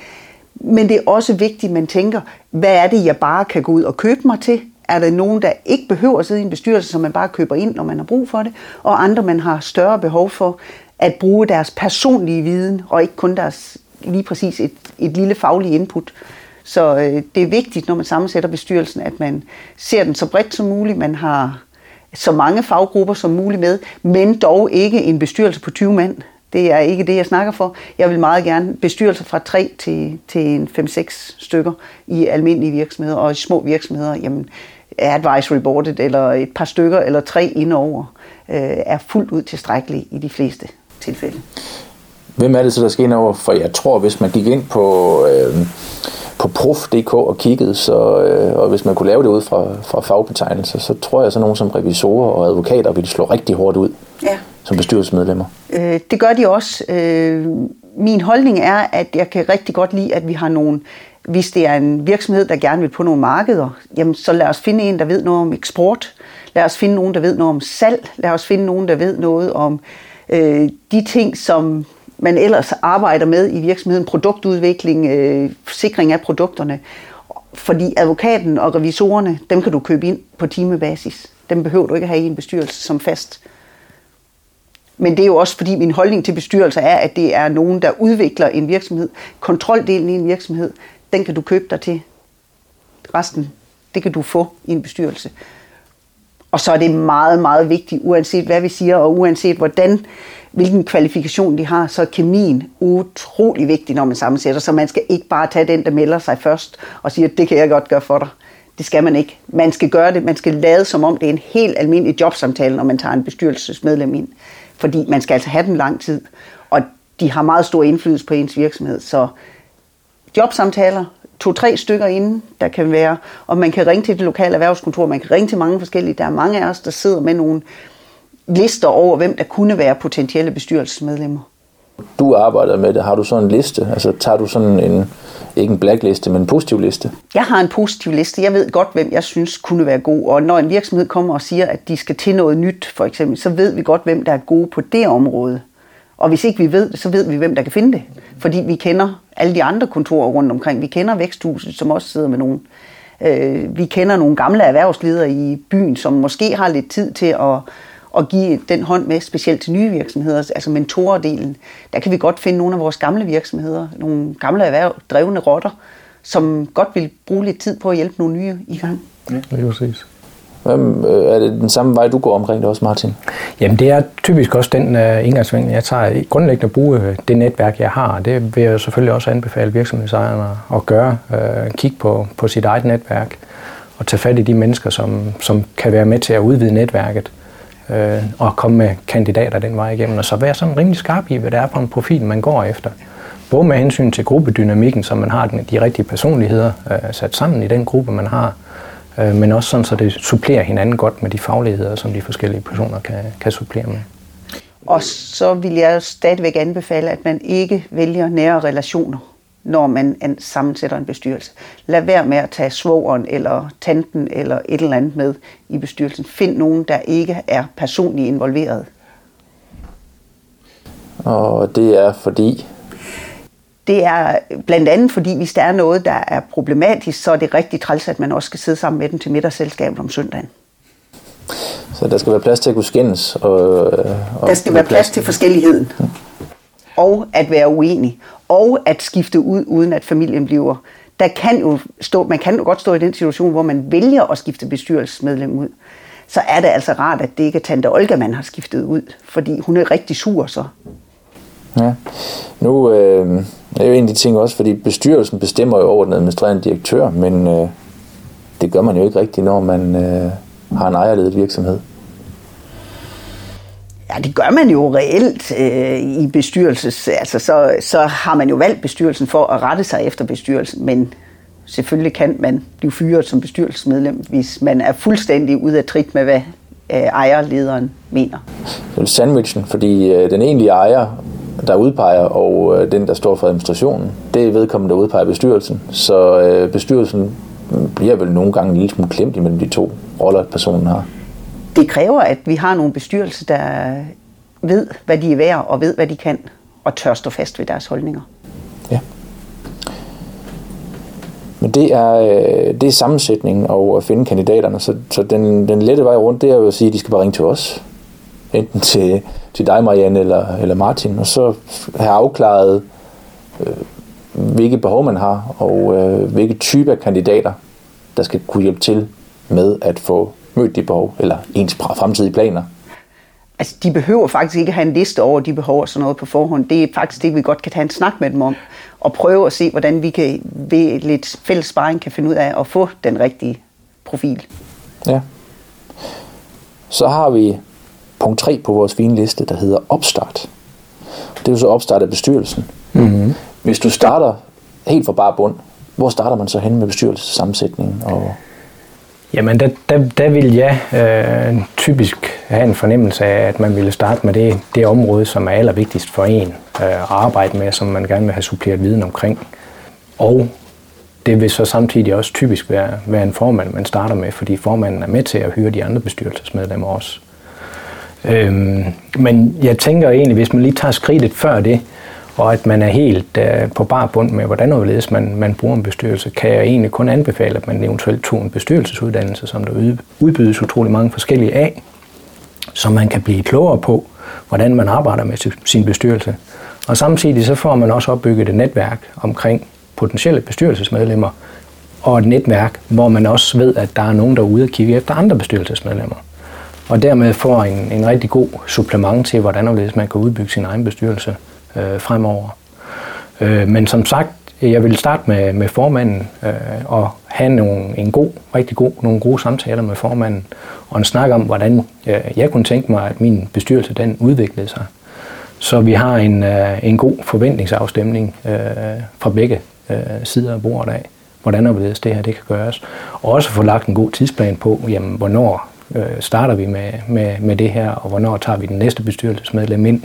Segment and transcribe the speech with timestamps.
[0.56, 2.22] Men det er også vigtigt, at man tænker,
[2.52, 4.62] hvad er det, jeg bare kan gå ud og købe mig til?
[4.92, 7.56] Er der nogen, der ikke behøver at sidde i en bestyrelse, som man bare køber
[7.56, 8.54] ind, når man har brug for det?
[8.84, 10.60] Og andre, man har større behov for
[11.00, 15.74] at bruge deres personlige viden, og ikke kun deres lige præcis et, et lille fagligt
[15.74, 16.14] input.
[16.64, 19.44] Så øh, det er vigtigt, når man sammensætter bestyrelsen, at man
[19.78, 20.98] ser den så bredt som muligt.
[20.98, 21.64] Man har
[22.14, 26.18] så mange faggrupper som muligt med, men dog ikke en bestyrelse på 20 mand.
[26.54, 27.76] Det er ikke det, jeg snakker for.
[27.98, 31.72] Jeg vil meget gerne bestyrelser fra 3 til, til en 5-6 stykker
[32.08, 34.50] i almindelige virksomheder, og i små virksomheder, jamen,
[34.98, 38.14] advisory boardet, eller et par stykker, eller tre indover,
[38.50, 40.68] øh, er fuldt ud tilstrækkeligt i de fleste
[41.00, 41.42] tilfælde.
[42.36, 43.34] Hvem er det så, der skal ind over?
[43.34, 45.26] For jeg tror, hvis man gik ind på...
[45.28, 45.68] Øh
[46.42, 50.02] på prof.dk og kiggede, så, øh, og hvis man kunne lave det ud fra, fra
[50.02, 53.90] fagbetegnelser, så tror jeg, så nogen som revisorer og advokater ville slå rigtig hårdt ud
[54.24, 54.38] ja.
[54.64, 55.46] som bestyrelsesmedlemmer.
[55.74, 56.84] Øh, det gør de også.
[56.90, 57.48] Øh,
[57.98, 60.80] min holdning er, at jeg kan rigtig godt lide, at vi har nogle
[61.24, 64.60] hvis det er en virksomhed, der gerne vil på nogle markeder, jamen så lad os
[64.60, 66.14] finde en, der ved noget om eksport.
[66.56, 68.12] Lad os finde nogen, der ved noget om salg.
[68.18, 69.80] Lad os finde nogen, der ved noget om
[70.30, 71.86] øh, de ting, som
[72.18, 74.06] man ellers arbejder med i virksomheden.
[74.06, 76.80] Produktudvikling, øh, sikring af produkterne.
[77.54, 81.28] Fordi advokaten og revisorerne, dem kan du købe ind på timebasis.
[81.50, 83.42] Dem behøver du ikke have i en bestyrelse som fast.
[84.98, 87.82] Men det er jo også fordi min holdning til bestyrelser er, at det er nogen,
[87.82, 89.10] der udvikler en virksomhed.
[89.40, 90.72] Kontroldelen i en virksomhed,
[91.14, 92.02] den kan du købe dig til.
[93.14, 93.52] Resten,
[93.96, 95.32] det kan du få i en bestyrelse.
[96.52, 100.06] Og så er det meget, meget vigtigt, uanset hvad vi siger, og uanset hvordan,
[100.52, 104.62] hvilken kvalifikation de har, så er kemien utrolig vigtig, når man sammensætter.
[104.62, 107.48] Så man skal ikke bare tage den, der melder sig først, og sige, at det
[107.48, 108.28] kan jeg godt gøre for dig.
[108.78, 109.38] Det skal man ikke.
[109.48, 112.76] Man skal gøre det, man skal lade som om det er en helt almindelig jobsamtale,
[112.76, 114.28] når man tager en bestyrelsesmedlem ind.
[114.78, 116.22] Fordi man skal altså have den lang tid,
[116.70, 116.82] og
[117.20, 119.00] de har meget stor indflydelse på ens virksomhed.
[119.00, 119.28] Så
[120.38, 121.06] jobsamtaler,
[121.40, 125.20] to-tre stykker inden, der kan være, og man kan ringe til det lokale erhvervskontor, man
[125.20, 126.14] kan ringe til mange forskellige.
[126.14, 127.62] Der er mange af os, der sidder med nogle
[128.48, 131.40] lister over, hvem der kunne være potentielle bestyrelsesmedlemmer.
[132.20, 133.04] Du arbejder med det.
[133.04, 133.88] Har du sådan en liste?
[133.92, 135.12] Altså tager du sådan en,
[135.56, 137.12] ikke en blackliste, men en positiv liste?
[137.36, 138.42] Jeg har en positiv liste.
[138.42, 140.28] Jeg ved godt, hvem jeg synes kunne være god.
[140.28, 143.38] Og når en virksomhed kommer og siger, at de skal til noget nyt, for eksempel,
[143.38, 145.62] så ved vi godt, hvem der er gode på det område.
[146.22, 148.04] Og hvis ikke vi ved det, så ved vi, hvem der kan finde det.
[148.38, 150.82] Fordi vi kender alle de andre kontorer rundt omkring.
[150.82, 152.62] Vi kender Væksthuset, som også sidder med nogen.
[153.22, 157.60] Øh, vi kender nogle gamle erhvervsledere i byen, som måske har lidt tid til at,
[158.18, 161.58] at give den hånd med, specielt til nye virksomheder, altså mentorerdelen.
[161.94, 165.80] Der kan vi godt finde nogle af vores gamle virksomheder, nogle gamle erhverv, drevne rotter,
[166.24, 169.02] som godt vil bruge lidt tid på at hjælpe nogle nye i gang.
[169.32, 170.06] Ja, det er præcis.
[170.64, 173.16] Hvem, øh, er det den samme vej, du går omkring det også, Martin?
[173.60, 176.24] Jamen det er typisk også den uh, indgangsvinkel, jeg tager.
[176.30, 178.20] Grundlæggende at bruge øh, det netværk, jeg har.
[178.20, 181.18] Det vil jeg selvfølgelig også anbefale virksomhedsejerne at gøre.
[181.30, 183.38] Uh, kigge på, på sit eget netværk
[183.98, 187.32] og tage fat i de mennesker, som, som kan være med til at udvide netværket
[187.90, 187.96] uh,
[188.40, 190.18] og komme med kandidater den vej igennem.
[190.18, 192.64] Og så være sådan rimelig skarp i, hvad det er for en profil, man går
[192.64, 192.90] efter.
[193.52, 197.64] Både med hensyn til gruppedynamikken, så man har den, de rigtige personligheder uh, sat sammen
[197.64, 198.54] i den gruppe, man har,
[199.18, 202.62] øh, men også sådan, så det supplerer hinanden godt med de fagligheder, som de forskellige
[202.62, 204.00] personer kan, kan supplere med.
[204.86, 209.18] Og så vil jeg stadigvæk anbefale, at man ikke vælger nære relationer,
[209.64, 211.52] når man sammensætter en bestyrelse.
[211.86, 215.34] Lad være med at tage svogeren eller tanten eller et eller andet med
[215.70, 216.26] i bestyrelsen.
[216.26, 218.86] Find nogen, der ikke er personligt involveret.
[221.26, 222.66] Og det er fordi?
[223.88, 227.54] Det er blandt andet fordi, hvis der er noget, der er problematisk, så er det
[227.54, 230.50] rigtig træls, at man også skal sidde sammen med dem til middagsselskabet om søndagen.
[231.94, 233.36] Så der skal være plads til at kunne skændes?
[233.36, 233.54] Og,
[234.42, 235.92] og der skal være plads til forskelligheden.
[236.98, 238.20] Og at være uenig.
[238.48, 240.76] Og at skifte ud, uden at familien bliver...
[241.20, 244.24] Der kan jo stå, man kan jo godt stå i den situation, hvor man vælger
[244.24, 245.68] at skifte bestyrelsesmedlem ud.
[246.28, 249.02] Så er det altså rart, at det ikke er Tante Olga, man har skiftet ud.
[249.24, 250.64] Fordi hun er rigtig sur så.
[251.78, 251.94] Ja.
[252.60, 253.44] Nu øh,
[253.80, 257.10] er jo en af de ting også, fordi bestyrelsen bestemmer jo over den administrerende direktør,
[257.10, 257.68] men øh,
[258.62, 260.32] det gør man jo ikke rigtigt, når man øh,
[260.78, 261.80] har en ejerledet virksomhed.
[264.10, 267.08] Ja, det gør man jo reelt øh, i bestyrelses.
[267.08, 271.14] Altså, så, så har man jo valgt bestyrelsen for at rette sig efter bestyrelsen, men
[271.66, 276.24] selvfølgelig kan man blive fyret som bestyrelsesmedlem, hvis man er fuldstændig ude af trit med,
[276.24, 276.42] hvad
[276.94, 278.38] øh, ejerlederen mener.
[278.96, 281.24] Det er sandwichen, fordi øh, den egentlige ejer
[281.68, 285.82] der udpeger, og øh, den, der står for administrationen, det er vedkommende, der udpeger bestyrelsen.
[285.90, 287.36] Så øh, bestyrelsen
[287.96, 289.92] bliver vel nogle gange en lille smule klemt imellem de to
[290.22, 291.06] roller, personen har.
[291.76, 293.94] Det kræver, at vi har nogle bestyrelser, der
[294.62, 296.40] ved, hvad de er værd, og ved, hvad de kan,
[296.84, 298.22] og tør stå fast ved deres holdninger.
[298.92, 299.00] Ja.
[301.60, 305.82] Men det er, øh, det er sammensætningen og at finde kandidaterne, så, så den, den
[305.82, 307.84] lette vej rundt, det er jo at sige, at de skal bare ringe til os.
[308.54, 309.22] Enten til
[309.54, 311.54] til dig, Marianne eller, eller Martin, og så
[311.96, 312.84] have afklaret,
[313.60, 313.74] øh,
[314.34, 317.54] hvilke behov man har, og øh, hvilke typer kandidater,
[318.18, 319.08] der skal kunne hjælpe til
[319.50, 322.64] med at få mødt de behov, eller ens fremtidige planer.
[323.60, 326.26] Altså, de behøver faktisk ikke have en liste over de behov og sådan noget på
[326.26, 326.70] forhånd.
[326.70, 328.56] Det er faktisk det, vi godt kan tage en snak med dem om,
[329.00, 332.60] og prøve at se, hvordan vi kan ved lidt fælles sparring kan finde ud af
[332.60, 333.60] at få den rigtige
[334.04, 334.46] profil.
[335.08, 335.22] Ja.
[336.90, 337.58] Så har vi
[338.22, 340.50] punkt 3 på vores fine liste, der hedder opstart.
[341.40, 342.66] Det er jo så opstart af bestyrelsen.
[342.94, 343.34] Mm-hmm.
[343.64, 344.34] Hvis du starter
[344.88, 345.56] helt fra bare bund,
[345.96, 348.04] hvor starter man så hen med bestyrelsessammensætningen?
[348.06, 348.34] Og
[349.34, 353.92] Jamen, der, der, der vil jeg øh, typisk have en fornemmelse af, at man ville
[353.92, 356.48] starte med det, det område, som er allervigtigst for en
[356.82, 359.48] øh, at arbejde med, som man gerne vil have suppleret viden omkring.
[360.18, 360.48] Og
[361.26, 365.04] det vil så samtidig også typisk være, være en formand, man starter med, fordi formanden
[365.04, 367.20] er med til at hyre de andre bestyrelsesmedlemmer også.
[368.26, 368.84] Øhm,
[369.18, 371.82] men jeg tænker egentlig, hvis man lige tager skridtet før det,
[372.38, 375.76] og at man er helt øh, på bar bund med, hvordan overledes man, man bruger
[375.76, 379.96] en bestyrelse, kan jeg egentlig kun anbefale, at man eventuelt tog en bestyrelsesuddannelse, som der
[380.20, 381.82] udbydes utrolig mange forskellige af,
[382.74, 384.06] så man kan blive klogere på,
[384.50, 386.36] hvordan man arbejder med sin bestyrelse.
[386.88, 391.30] Og samtidig så får man også opbygget et netværk omkring potentielle bestyrelsesmedlemmer,
[392.02, 394.70] og et netværk, hvor man også ved, at der er nogen, der er ude og
[394.70, 396.16] kigge efter andre bestyrelsesmedlemmer.
[396.92, 400.84] Og dermed får en, en rigtig god supplement til, hvordan man kan udbygge sin egen
[400.84, 401.36] bestyrelse
[401.76, 402.58] øh, fremover.
[403.42, 404.30] Øh, men som sagt,
[404.62, 406.52] jeg vil starte med, med formanden øh,
[406.86, 410.46] og have nogle, en god, rigtig god, nogle gode samtaler med formanden
[410.90, 414.68] og en snak om, hvordan øh, jeg kunne tænke mig, at min bestyrelse den udviklede
[414.68, 414.86] sig.
[415.60, 418.52] Så vi har en, øh, en god forventningsafstemning øh,
[419.20, 421.06] fra begge øh, sider af bordet af,
[421.44, 422.82] hvordan og det her det kan gøres.
[423.14, 427.40] Og også få lagt en god tidsplan på, jamen, hvornår øh, starter vi med, med,
[427.40, 430.04] med det her, og hvornår tager vi den næste bestyrelsesmedlem ind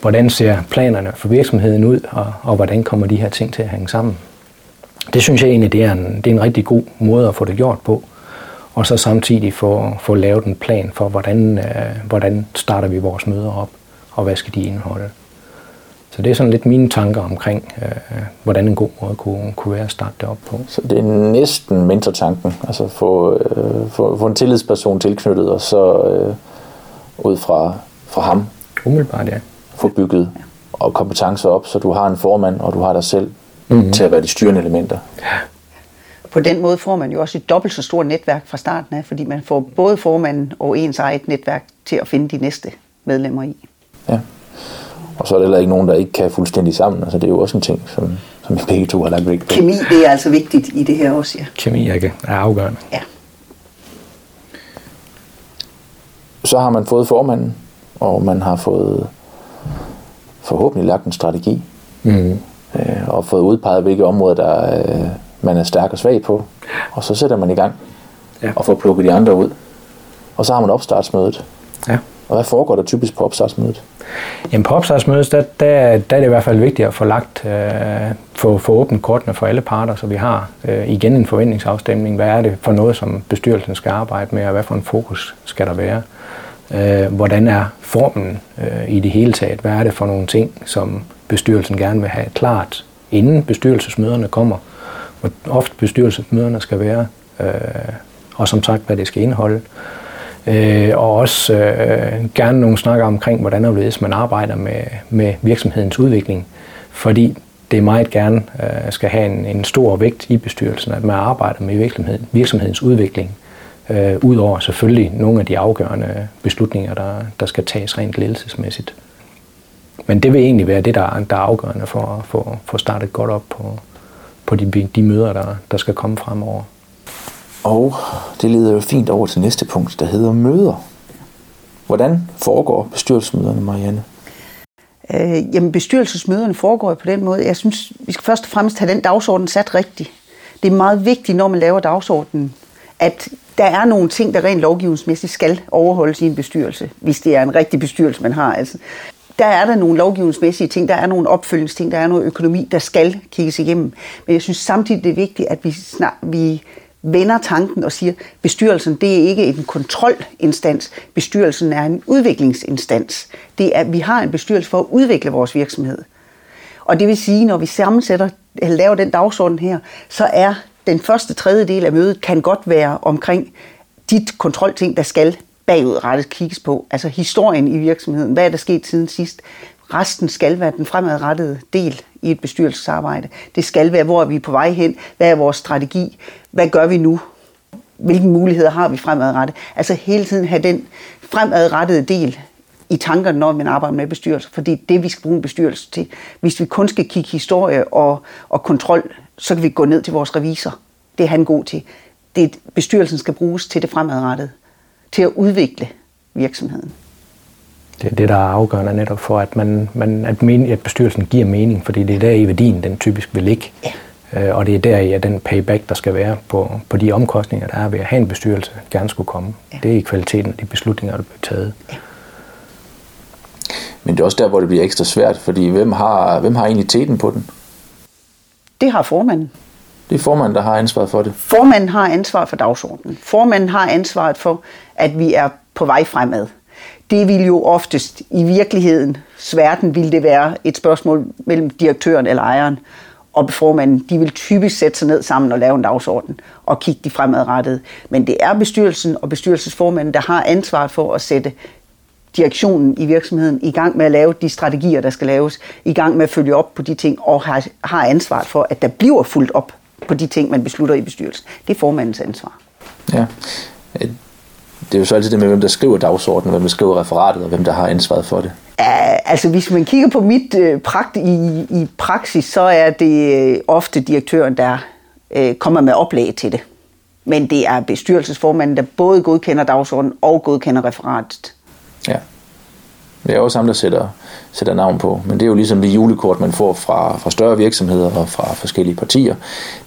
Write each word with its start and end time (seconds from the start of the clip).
hvordan 0.00 0.30
ser 0.30 0.62
planerne 0.70 1.12
for 1.14 1.28
virksomheden 1.28 1.84
ud, 1.84 2.00
og, 2.10 2.32
og 2.42 2.56
hvordan 2.56 2.84
kommer 2.84 3.06
de 3.06 3.16
her 3.16 3.28
ting 3.28 3.54
til 3.54 3.62
at 3.62 3.68
hænge 3.68 3.88
sammen. 3.88 4.18
Det 5.12 5.22
synes 5.22 5.42
jeg 5.42 5.50
egentlig, 5.50 5.72
det 5.72 5.84
er 5.84 5.92
en, 5.92 6.16
det 6.16 6.26
er 6.26 6.34
en 6.34 6.42
rigtig 6.42 6.64
god 6.64 6.82
måde 6.98 7.28
at 7.28 7.34
få 7.34 7.44
det 7.44 7.56
gjort 7.56 7.78
på, 7.80 8.04
og 8.74 8.86
så 8.86 8.96
samtidig 8.96 9.54
få, 9.54 9.90
få 10.00 10.14
lavet 10.14 10.44
en 10.44 10.54
plan 10.54 10.90
for, 10.94 11.08
hvordan, 11.08 11.58
øh, 11.58 11.64
hvordan 12.06 12.46
starter 12.54 12.88
vi 12.88 12.98
vores 12.98 13.26
møder 13.26 13.52
op, 13.52 13.70
og 14.12 14.24
hvad 14.24 14.36
skal 14.36 14.54
de 14.54 14.62
indeholde. 14.62 15.08
Så 16.18 16.22
det 16.22 16.30
er 16.30 16.34
sådan 16.34 16.50
lidt 16.50 16.66
mine 16.66 16.88
tanker 16.88 17.20
omkring, 17.20 17.74
øh, 17.82 18.22
hvordan 18.42 18.68
en 18.68 18.74
god 18.74 18.88
måde 19.02 19.14
kunne, 19.14 19.52
kunne 19.56 19.74
være 19.74 19.84
at 19.84 19.90
starte 19.90 20.14
det 20.20 20.28
op 20.28 20.38
på. 20.46 20.60
Så 20.68 20.80
det 20.82 20.98
er 20.98 21.02
næsten 21.32 21.84
mentortanken, 21.84 22.54
altså 22.66 22.88
få, 22.88 23.38
øh, 23.38 23.90
få, 23.90 24.18
få 24.18 24.26
en 24.26 24.34
tillidsperson 24.34 25.00
tilknyttet, 25.00 25.50
og 25.50 25.60
så 25.60 26.02
øh, 26.02 26.34
ud 27.18 27.36
fra, 27.36 27.74
fra 28.06 28.22
ham. 28.22 28.46
Umiddelbart, 28.84 29.28
ja 29.28 29.38
få 29.78 29.88
bygget 29.88 30.30
og 30.72 30.94
kompetencer 30.94 31.48
op, 31.48 31.66
så 31.66 31.78
du 31.78 31.92
har 31.92 32.06
en 32.06 32.16
formand, 32.16 32.60
og 32.60 32.72
du 32.72 32.80
har 32.80 32.92
dig 32.92 33.04
selv 33.04 33.30
mm-hmm. 33.68 33.92
til 33.92 34.04
at 34.04 34.10
være 34.12 34.22
de 34.22 34.28
styrende 34.28 34.60
elementer. 34.60 34.98
På 36.30 36.40
den 36.40 36.62
måde 36.62 36.78
får 36.78 36.96
man 36.96 37.12
jo 37.12 37.20
også 37.20 37.38
et 37.38 37.48
dobbelt 37.48 37.74
så 37.74 37.82
stort 37.82 38.06
netværk 38.06 38.46
fra 38.46 38.56
starten 38.56 38.96
af, 38.96 39.04
fordi 39.04 39.24
man 39.24 39.42
får 39.42 39.60
både 39.76 39.96
formanden 39.96 40.52
og 40.58 40.78
ens 40.78 40.98
eget 40.98 41.28
netværk 41.28 41.64
til 41.84 41.96
at 41.96 42.08
finde 42.08 42.28
de 42.28 42.42
næste 42.42 42.70
medlemmer 43.04 43.42
i. 43.42 43.68
Ja. 44.08 44.20
Og 45.18 45.28
så 45.28 45.34
er 45.34 45.38
der 45.38 45.46
heller 45.46 45.58
ikke 45.58 45.70
nogen, 45.70 45.88
der 45.88 45.94
ikke 45.94 46.12
kan 46.12 46.30
fuldstændig 46.30 46.74
sammen. 46.74 47.02
Altså, 47.02 47.18
det 47.18 47.24
er 47.24 47.28
jo 47.28 47.38
også 47.38 47.56
en 47.56 47.60
ting, 47.60 47.82
som, 47.86 48.12
som 48.46 48.56
vi 48.56 48.62
begge 48.68 48.86
to 48.86 49.02
har 49.02 49.10
lagt 49.10 49.26
vægt 49.26 49.42
på. 49.42 49.48
Kemi, 49.48 49.72
det 49.72 50.06
er 50.06 50.10
altså 50.10 50.30
vigtigt 50.30 50.68
i 50.74 50.82
det 50.82 50.96
her 50.96 51.12
også, 51.12 51.38
ja. 51.38 51.44
Kemi 51.56 51.88
er, 51.88 52.10
er 52.24 52.34
afgørende. 52.34 52.78
Ja. 52.92 53.00
Så 56.44 56.58
har 56.58 56.70
man 56.70 56.86
fået 56.86 57.08
formanden, 57.08 57.54
og 58.00 58.24
man 58.24 58.42
har 58.42 58.56
fået 58.56 59.06
forhåbentlig 60.42 60.86
lagt 60.86 61.04
en 61.04 61.12
strategi, 61.12 61.62
mm. 62.02 62.30
øh, 62.74 63.08
og 63.08 63.24
fået 63.24 63.42
udpeget, 63.42 63.82
hvilke 63.82 64.04
områder, 64.04 64.34
der 64.34 64.78
øh, 64.78 65.06
man 65.42 65.56
er 65.56 65.62
stærk 65.62 65.92
og 65.92 65.98
svag 65.98 66.22
på. 66.22 66.44
Og 66.92 67.04
så 67.04 67.14
sætter 67.14 67.36
man 67.36 67.50
i 67.50 67.54
gang, 67.54 67.72
ja. 68.42 68.50
og 68.56 68.64
får 68.64 68.74
plukket 68.74 69.04
de 69.04 69.12
andre 69.12 69.34
ud. 69.34 69.50
Og 70.36 70.46
så 70.46 70.52
har 70.52 70.60
man 70.60 70.70
opstartsmødet. 70.70 71.44
Og 72.28 72.36
hvad 72.36 72.44
foregår 72.44 72.76
der 72.76 72.82
typisk 72.82 73.16
på 73.16 73.24
opstartsmødet? 73.24 73.82
Jamen 74.52 74.62
på 74.62 74.74
opstartsmødet, 74.74 75.32
der, 75.32 75.42
der, 75.60 75.98
der 75.98 76.16
er 76.16 76.20
det 76.20 76.26
i 76.26 76.28
hvert 76.28 76.44
fald 76.44 76.58
vigtigt 76.58 76.88
at 76.88 76.94
få 76.94 77.04
lagt, 77.04 77.44
øh, 77.46 77.52
få, 78.32 78.58
få 78.58 78.72
åbent 78.72 79.02
kortene 79.02 79.34
for 79.34 79.46
alle 79.46 79.60
parter, 79.60 79.94
så 79.94 80.06
vi 80.06 80.14
har 80.14 80.50
øh, 80.64 80.88
igen 80.88 81.16
en 81.16 81.26
forventningsafstemning. 81.26 82.16
Hvad 82.16 82.28
er 82.28 82.42
det 82.42 82.56
for 82.60 82.72
noget, 82.72 82.96
som 82.96 83.22
bestyrelsen 83.28 83.74
skal 83.74 83.90
arbejde 83.90 84.34
med, 84.34 84.46
og 84.46 84.52
hvad 84.52 84.62
for 84.62 84.74
en 84.74 84.82
fokus 84.82 85.34
skal 85.44 85.66
der 85.66 85.74
være? 85.74 86.02
Øh, 86.74 87.12
hvordan 87.12 87.48
er 87.48 87.64
formen 87.80 88.40
øh, 88.58 88.90
i 88.90 89.00
det 89.00 89.10
hele 89.10 89.32
taget? 89.32 89.60
Hvad 89.60 89.72
er 89.72 89.82
det 89.82 89.94
for 89.94 90.06
nogle 90.06 90.26
ting, 90.26 90.62
som 90.64 91.02
bestyrelsen 91.28 91.76
gerne 91.76 92.00
vil 92.00 92.08
have 92.08 92.26
klart, 92.34 92.84
inden 93.10 93.42
bestyrelsesmøderne 93.42 94.28
kommer? 94.28 94.56
Hvor 95.20 95.30
ofte 95.50 95.76
bestyrelsesmøderne 95.78 96.60
skal 96.60 96.80
være, 96.80 97.06
øh, 97.40 97.48
og 98.36 98.48
som 98.48 98.62
sagt, 98.62 98.82
hvad 98.86 98.96
det 98.96 99.06
skal 99.06 99.22
indeholde. 99.22 99.56
Øh, 99.56 99.62
Øh, 100.48 100.90
og 100.94 101.14
også 101.14 101.54
øh, 101.54 102.34
gerne 102.34 102.60
nogle 102.60 102.78
snakker 102.78 103.04
omkring, 103.04 103.40
hvordan 103.40 103.64
og 103.64 103.74
man 104.00 104.12
arbejder 104.12 104.56
med, 104.56 104.82
med 105.10 105.34
virksomhedens 105.42 105.98
udvikling. 105.98 106.46
Fordi 106.90 107.36
det 107.70 107.82
meget 107.82 108.10
gerne 108.10 108.42
øh, 108.62 108.92
skal 108.92 109.08
have 109.08 109.26
en, 109.26 109.46
en 109.46 109.64
stor 109.64 109.96
vægt 109.96 110.26
i 110.30 110.36
bestyrelsen, 110.36 110.92
at 110.92 111.04
man 111.04 111.16
arbejder 111.16 111.62
med 111.62 111.76
virksomhed, 111.76 112.18
virksomhedens 112.32 112.82
udvikling 112.82 113.36
øh, 113.90 114.16
Udover 114.22 114.58
selvfølgelig 114.58 115.10
nogle 115.14 115.40
af 115.40 115.46
de 115.46 115.58
afgørende 115.58 116.28
beslutninger, 116.42 116.94
der, 116.94 117.14
der 117.40 117.46
skal 117.46 117.64
tages 117.64 117.98
rent 117.98 118.18
ledelsesmæssigt. 118.18 118.94
Men 120.06 120.20
det 120.20 120.32
vil 120.32 120.40
egentlig 120.40 120.66
være 120.66 120.80
det, 120.80 120.94
der, 120.94 121.24
der 121.30 121.36
er 121.36 121.40
afgørende 121.40 121.86
for 121.86 122.00
at 122.00 122.24
få, 122.24 122.56
få 122.64 122.78
startet 122.78 123.12
godt 123.12 123.30
op 123.30 123.44
på, 123.50 123.78
på 124.46 124.56
de, 124.56 124.88
de 124.96 125.02
møder, 125.02 125.32
der, 125.32 125.56
der 125.70 125.76
skal 125.76 125.94
komme 125.94 126.16
fremover. 126.16 126.62
Og 127.64 127.94
det 128.42 128.50
leder 128.50 128.72
jo 128.72 128.80
fint 128.80 129.10
over 129.10 129.26
til 129.26 129.40
næste 129.40 129.64
punkt, 129.64 130.00
der 130.00 130.06
hedder 130.06 130.32
møder. 130.32 130.84
Hvordan 131.86 132.28
foregår 132.36 132.88
bestyrelsesmøderne, 132.92 133.60
Marianne? 133.60 134.04
Øh, 135.14 135.54
jamen 135.54 135.72
bestyrelsesmøderne 135.72 136.54
foregår 136.54 136.94
på 136.94 137.06
den 137.06 137.24
måde. 137.24 137.46
Jeg 137.46 137.56
synes, 137.56 137.92
vi 138.00 138.12
skal 138.12 138.24
først 138.24 138.44
og 138.44 138.50
fremmest 138.50 138.78
have 138.78 138.90
den 138.90 139.00
dagsorden 139.00 139.48
sat 139.48 139.74
rigtigt. 139.74 140.10
Det 140.62 140.72
er 140.72 140.76
meget 140.76 141.04
vigtigt, 141.04 141.36
når 141.36 141.48
man 141.48 141.60
laver 141.60 141.80
dagsordenen, 141.80 142.54
at 142.98 143.28
der 143.58 143.64
er 143.64 143.84
nogle 143.84 144.08
ting, 144.08 144.34
der 144.34 144.44
rent 144.44 144.60
lovgivningsmæssigt 144.60 145.32
skal 145.32 145.60
overholdes 145.70 146.20
i 146.20 146.26
en 146.26 146.34
bestyrelse, 146.34 146.90
hvis 147.00 147.20
det 147.20 147.36
er 147.36 147.42
en 147.42 147.54
rigtig 147.54 147.80
bestyrelse, 147.80 148.22
man 148.22 148.32
har. 148.32 148.54
Altså, 148.54 148.78
der 149.38 149.46
er 149.46 149.66
der 149.66 149.74
nogle 149.74 149.98
lovgivningsmæssige 149.98 150.68
ting, 150.68 150.88
der 150.88 150.94
er 150.94 151.06
nogle 151.06 151.28
opfølgningsting, 151.28 151.92
der 151.92 151.98
er 151.98 152.06
noget 152.06 152.24
økonomi, 152.24 152.68
der 152.70 152.78
skal 152.78 153.20
kigges 153.30 153.58
igennem. 153.58 153.92
Men 154.26 154.32
jeg 154.32 154.42
synes 154.42 154.56
samtidig, 154.56 155.04
det 155.04 155.10
er 155.10 155.14
vigtigt, 155.14 155.48
at 155.48 155.64
vi, 155.64 155.72
snart, 155.72 156.14
vi 156.22 156.62
vender 157.02 157.38
tanken 157.38 157.84
og 157.84 157.92
siger, 157.92 158.12
at 158.12 158.18
bestyrelsen 158.42 158.94
det 158.94 159.14
er 159.14 159.28
ikke 159.28 159.44
en 159.44 159.64
kontrolinstans, 159.64 160.90
bestyrelsen 161.14 161.72
er 161.72 161.82
en 161.82 162.02
udviklingsinstans. 162.06 163.28
Det 163.58 163.76
er, 163.76 163.84
vi 163.84 163.98
har 163.98 164.22
en 164.22 164.30
bestyrelse 164.30 164.70
for 164.70 164.80
at 164.80 164.86
udvikle 164.90 165.30
vores 165.30 165.54
virksomhed. 165.54 165.98
Og 166.84 167.00
det 167.00 167.08
vil 167.08 167.16
sige, 167.16 167.44
når 167.44 167.56
vi 167.56 167.66
sammensætter, 167.66 168.28
eller 168.56 168.76
laver 168.76 168.94
den 168.94 169.10
dagsorden 169.10 169.58
her, 169.58 169.78
så 170.08 170.30
er 170.32 170.54
den 170.86 171.00
første 171.00 171.34
tredjedel 171.34 171.84
af 171.84 171.92
mødet 171.92 172.20
kan 172.20 172.40
godt 172.40 172.60
være 172.66 172.98
omkring 173.02 173.52
dit 174.10 174.38
kontrolting, 174.38 174.96
der 174.96 175.02
skal 175.02 175.36
bagudrettet 175.66 176.28
kigges 176.28 176.60
på. 176.60 176.86
Altså 176.90 177.08
historien 177.08 177.68
i 177.68 177.78
virksomheden. 177.78 178.32
Hvad 178.32 178.44
er 178.44 178.48
der 178.48 178.56
sket 178.56 178.86
siden 178.86 179.08
sidst? 179.08 179.42
Resten 179.94 180.28
skal 180.28 180.60
være 180.60 180.72
den 180.76 180.86
fremadrettede 180.86 181.60
del 181.72 182.02
i 182.22 182.30
et 182.30 182.40
bestyrelsesarbejde. 182.40 183.28
Det 183.54 183.64
skal 183.64 183.92
være, 183.92 184.04
hvor 184.04 184.20
er 184.22 184.24
vi 184.24 184.38
på 184.38 184.50
vej 184.50 184.70
hen? 184.70 184.96
Hvad 185.16 185.30
er 185.30 185.34
vores 185.34 185.56
strategi? 185.56 186.18
Hvad 186.50 186.68
gør 186.68 186.86
vi 186.86 186.98
nu? 186.98 187.20
Hvilke 187.96 188.26
muligheder 188.26 188.70
har 188.70 188.88
vi 188.88 188.96
fremadrettet? 188.96 189.56
Altså 189.76 189.94
hele 189.94 190.24
tiden 190.24 190.48
have 190.48 190.62
den 190.62 190.86
fremadrettede 191.20 192.02
del 192.02 192.38
i 192.90 192.96
tankerne, 192.96 193.38
når 193.38 193.52
man 193.52 193.66
arbejder 193.68 193.96
med 193.96 194.06
bestyrelser. 194.06 194.50
fordi 194.52 194.70
det 194.70 194.82
er 194.82 194.86
det, 194.88 195.02
vi 195.02 195.08
skal 195.08 195.22
bruge 195.22 195.36
en 195.36 195.42
bestyrelse 195.42 195.90
til. 195.90 196.08
Hvis 196.40 196.60
vi 196.60 196.66
kun 196.66 196.88
skal 196.88 197.08
kigge 197.08 197.30
historie 197.30 197.94
og, 197.94 198.22
og 198.48 198.62
kontrol, 198.62 199.14
så 199.38 199.54
kan 199.54 199.62
vi 199.62 199.68
gå 199.68 199.84
ned 199.84 200.02
til 200.02 200.12
vores 200.12 200.36
revisor. 200.36 200.78
Det 201.18 201.24
er 201.24 201.28
han 201.28 201.44
god 201.44 201.64
til. 201.64 201.82
Det 202.36 202.58
bestyrelsen 202.74 203.18
skal 203.18 203.34
bruges 203.34 203.68
til 203.68 203.82
det 203.82 203.90
fremadrettede, 203.90 204.50
til 205.12 205.22
at 205.22 205.28
udvikle 205.28 205.88
virksomheden. 206.34 206.92
Det 208.02 208.12
er 208.12 208.16
det, 208.16 208.28
der 208.28 208.34
er 208.34 208.48
afgørende 208.48 208.94
netop 208.94 209.18
for, 209.18 209.40
at, 209.40 209.56
man, 209.56 209.88
man, 209.94 210.24
at, 210.24 210.42
men, 210.42 210.72
at 210.72 210.80
bestyrelsen 210.80 211.26
giver 211.26 211.46
mening, 211.46 211.84
fordi 211.84 212.02
det 212.02 212.16
er 212.16 212.20
der 212.20 212.30
i 212.30 212.46
værdien, 212.46 212.82
den 212.82 212.98
typisk 212.98 213.28
vil 213.32 213.42
ligge. 213.42 213.72
Ja. 213.84 213.92
Øh, 214.32 214.56
og 214.56 214.66
det 214.66 214.74
er 214.74 214.78
der 214.78 214.98
i, 214.98 215.12
at 215.12 215.22
den 215.22 215.40
payback, 215.40 215.88
der 215.88 215.94
skal 215.94 216.14
være 216.14 216.36
på, 216.48 216.80
på 216.88 216.96
de 216.96 217.12
omkostninger, 217.12 217.66
der 217.66 217.76
er 217.76 217.88
ved 217.88 217.98
at 217.98 218.04
have 218.04 218.20
en 218.20 218.28
bestyrelse, 218.28 218.70
gerne 218.90 219.08
skulle 219.08 219.26
komme. 219.26 219.54
Ja. 219.72 219.78
Det 219.82 219.92
er 219.92 219.96
i 219.96 220.00
kvaliteten 220.00 220.52
af 220.52 220.56
de 220.58 220.66
beslutninger, 220.66 221.16
der 221.16 221.24
bliver 221.24 221.38
taget. 221.42 221.72
Ja. 221.90 221.96
Men 224.04 224.14
det 224.14 224.20
er 224.20 224.24
også 224.24 224.36
der, 224.40 224.48
hvor 224.48 224.60
det 224.60 224.68
bliver 224.68 224.84
ekstra 224.84 225.04
svært, 225.04 225.38
fordi 225.38 225.68
hvem 225.68 225.92
har, 225.92 226.40
hvem 226.40 226.56
har 226.56 226.64
egentlig 226.66 226.88
teten 226.88 227.18
på 227.18 227.30
den? 227.30 227.50
Det 228.80 228.92
har 228.92 229.02
formanden. 229.02 229.50
Det 230.10 230.14
er 230.14 230.18
formanden, 230.18 230.54
der 230.54 230.62
har 230.62 230.76
ansvaret 230.76 231.10
for 231.10 231.22
det. 231.22 231.32
Formanden 231.36 231.88
har 231.88 232.08
ansvaret 232.08 232.48
for 232.48 232.56
dagsordenen. 232.56 233.18
Formanden 233.22 233.68
har 233.68 233.88
ansvaret 233.88 234.38
for, 234.38 234.60
at 234.96 235.18
vi 235.18 235.34
er 235.34 235.48
på 235.74 235.84
vej 235.84 236.04
fremad. 236.04 236.46
Det 237.10 237.28
vil 237.28 237.46
jo 237.46 237.62
oftest 237.64 238.22
i 238.30 238.44
virkeligheden, 238.44 239.16
verden, 239.54 239.94
vil 239.94 240.12
det 240.12 240.22
være 240.22 240.56
et 240.64 240.76
spørgsmål 240.76 241.26
mellem 241.38 241.70
direktøren 241.70 242.26
eller 242.26 242.42
ejeren 242.42 242.78
og 243.32 243.50
formanden. 243.50 244.04
De 244.10 244.18
vil 244.18 244.30
typisk 244.30 244.78
sætte 244.78 244.98
sig 244.98 245.08
ned 245.08 245.22
sammen 245.22 245.52
og 245.52 245.58
lave 245.58 245.74
en 245.74 245.82
dagsorden 245.82 246.40
og 246.66 246.80
kigge 246.80 247.00
de 247.04 247.10
fremadrettede. 247.10 247.80
Men 248.10 248.26
det 248.26 248.36
er 248.40 248.54
bestyrelsen 248.54 249.16
og 249.22 249.28
bestyrelsesformanden, 249.28 250.14
der 250.14 250.20
har 250.20 250.42
ansvaret 250.42 250.90
for 250.90 251.14
at 251.14 251.20
sætte 251.20 251.52
direktionen 252.36 252.94
i 252.98 253.06
virksomheden 253.06 253.58
i 253.62 253.70
gang 253.70 253.96
med 253.96 254.06
at 254.06 254.12
lave 254.12 254.34
de 254.42 254.48
strategier, 254.48 255.00
der 255.00 255.10
skal 255.10 255.26
laves, 255.26 255.58
i 255.84 255.92
gang 255.92 256.16
med 256.16 256.24
at 256.24 256.30
følge 256.30 256.56
op 256.56 256.74
på 256.74 256.82
de 256.82 256.94
ting, 256.94 257.18
og 257.22 257.42
har, 257.42 257.66
har 257.84 258.06
ansvaret 258.06 258.46
for, 258.46 258.66
at 258.70 258.82
der 258.82 258.88
bliver 258.88 259.22
fuldt 259.22 259.50
op 259.54 259.72
på 260.08 260.14
de 260.14 260.26
ting, 260.26 260.50
man 260.50 260.64
beslutter 260.64 260.94
i 260.94 261.00
bestyrelsen. 261.00 261.46
Det 261.68 261.74
er 261.74 261.78
formandens 261.78 262.20
ansvar. 262.20 262.58
Ja. 263.12 263.26
Det 264.86 264.94
er 264.94 264.98
jo 264.98 265.04
så 265.04 265.14
altid 265.14 265.30
det 265.30 265.38
med, 265.38 265.48
hvem 265.48 265.60
der 265.60 265.68
skriver 265.68 265.98
dagsordenen, 265.98 266.50
hvem 266.50 266.62
der 266.62 266.68
skriver 266.68 267.00
referatet, 267.00 267.42
og 267.42 267.48
hvem 267.48 267.64
der 267.64 267.72
har 267.72 267.86
ansvaret 267.86 268.26
for 268.26 268.40
det. 268.40 268.52
Ja, 268.78 269.16
altså 269.24 269.48
hvis 269.48 269.70
man 269.70 269.84
kigger 269.84 270.08
på 270.08 270.20
mit 270.20 270.54
øh, 270.54 270.80
prakt 270.80 271.16
i, 271.16 271.66
i 271.70 271.88
praksis, 271.98 272.44
så 272.44 272.60
er 272.60 272.90
det 272.90 273.34
øh, 273.34 273.56
ofte 273.68 274.00
direktøren, 274.00 274.56
der 274.56 274.78
øh, 275.30 275.54
kommer 275.54 275.80
med 275.80 275.92
oplæg 275.92 276.34
til 276.36 276.52
det. 276.52 276.60
Men 277.24 277.46
det 277.46 277.66
er 277.66 277.80
bestyrelsesformanden, 277.80 278.76
der 278.76 278.82
både 278.96 279.22
godkender 279.22 279.64
dagsordenen 279.64 280.14
og 280.22 280.42
godkender 280.42 280.84
referatet. 280.84 281.54
Ja. 282.08 282.16
Det 283.26 283.36
er 283.36 283.40
også 283.40 283.58
ham, 283.58 283.66
der 283.66 283.74
sætter, 283.74 284.08
sætter 284.52 284.74
navn 284.74 284.98
på. 284.98 285.20
Men 285.24 285.40
det 285.40 285.42
er 285.42 285.48
jo 285.48 285.54
ligesom 285.54 285.82
de 285.82 285.88
julekort, 285.88 286.40
man 286.40 286.52
får 286.52 286.72
fra, 286.72 287.16
fra 287.16 287.30
større 287.30 287.56
virksomheder 287.56 288.16
og 288.16 288.28
fra 288.28 288.54
forskellige 288.54 288.96
partier. 288.96 289.34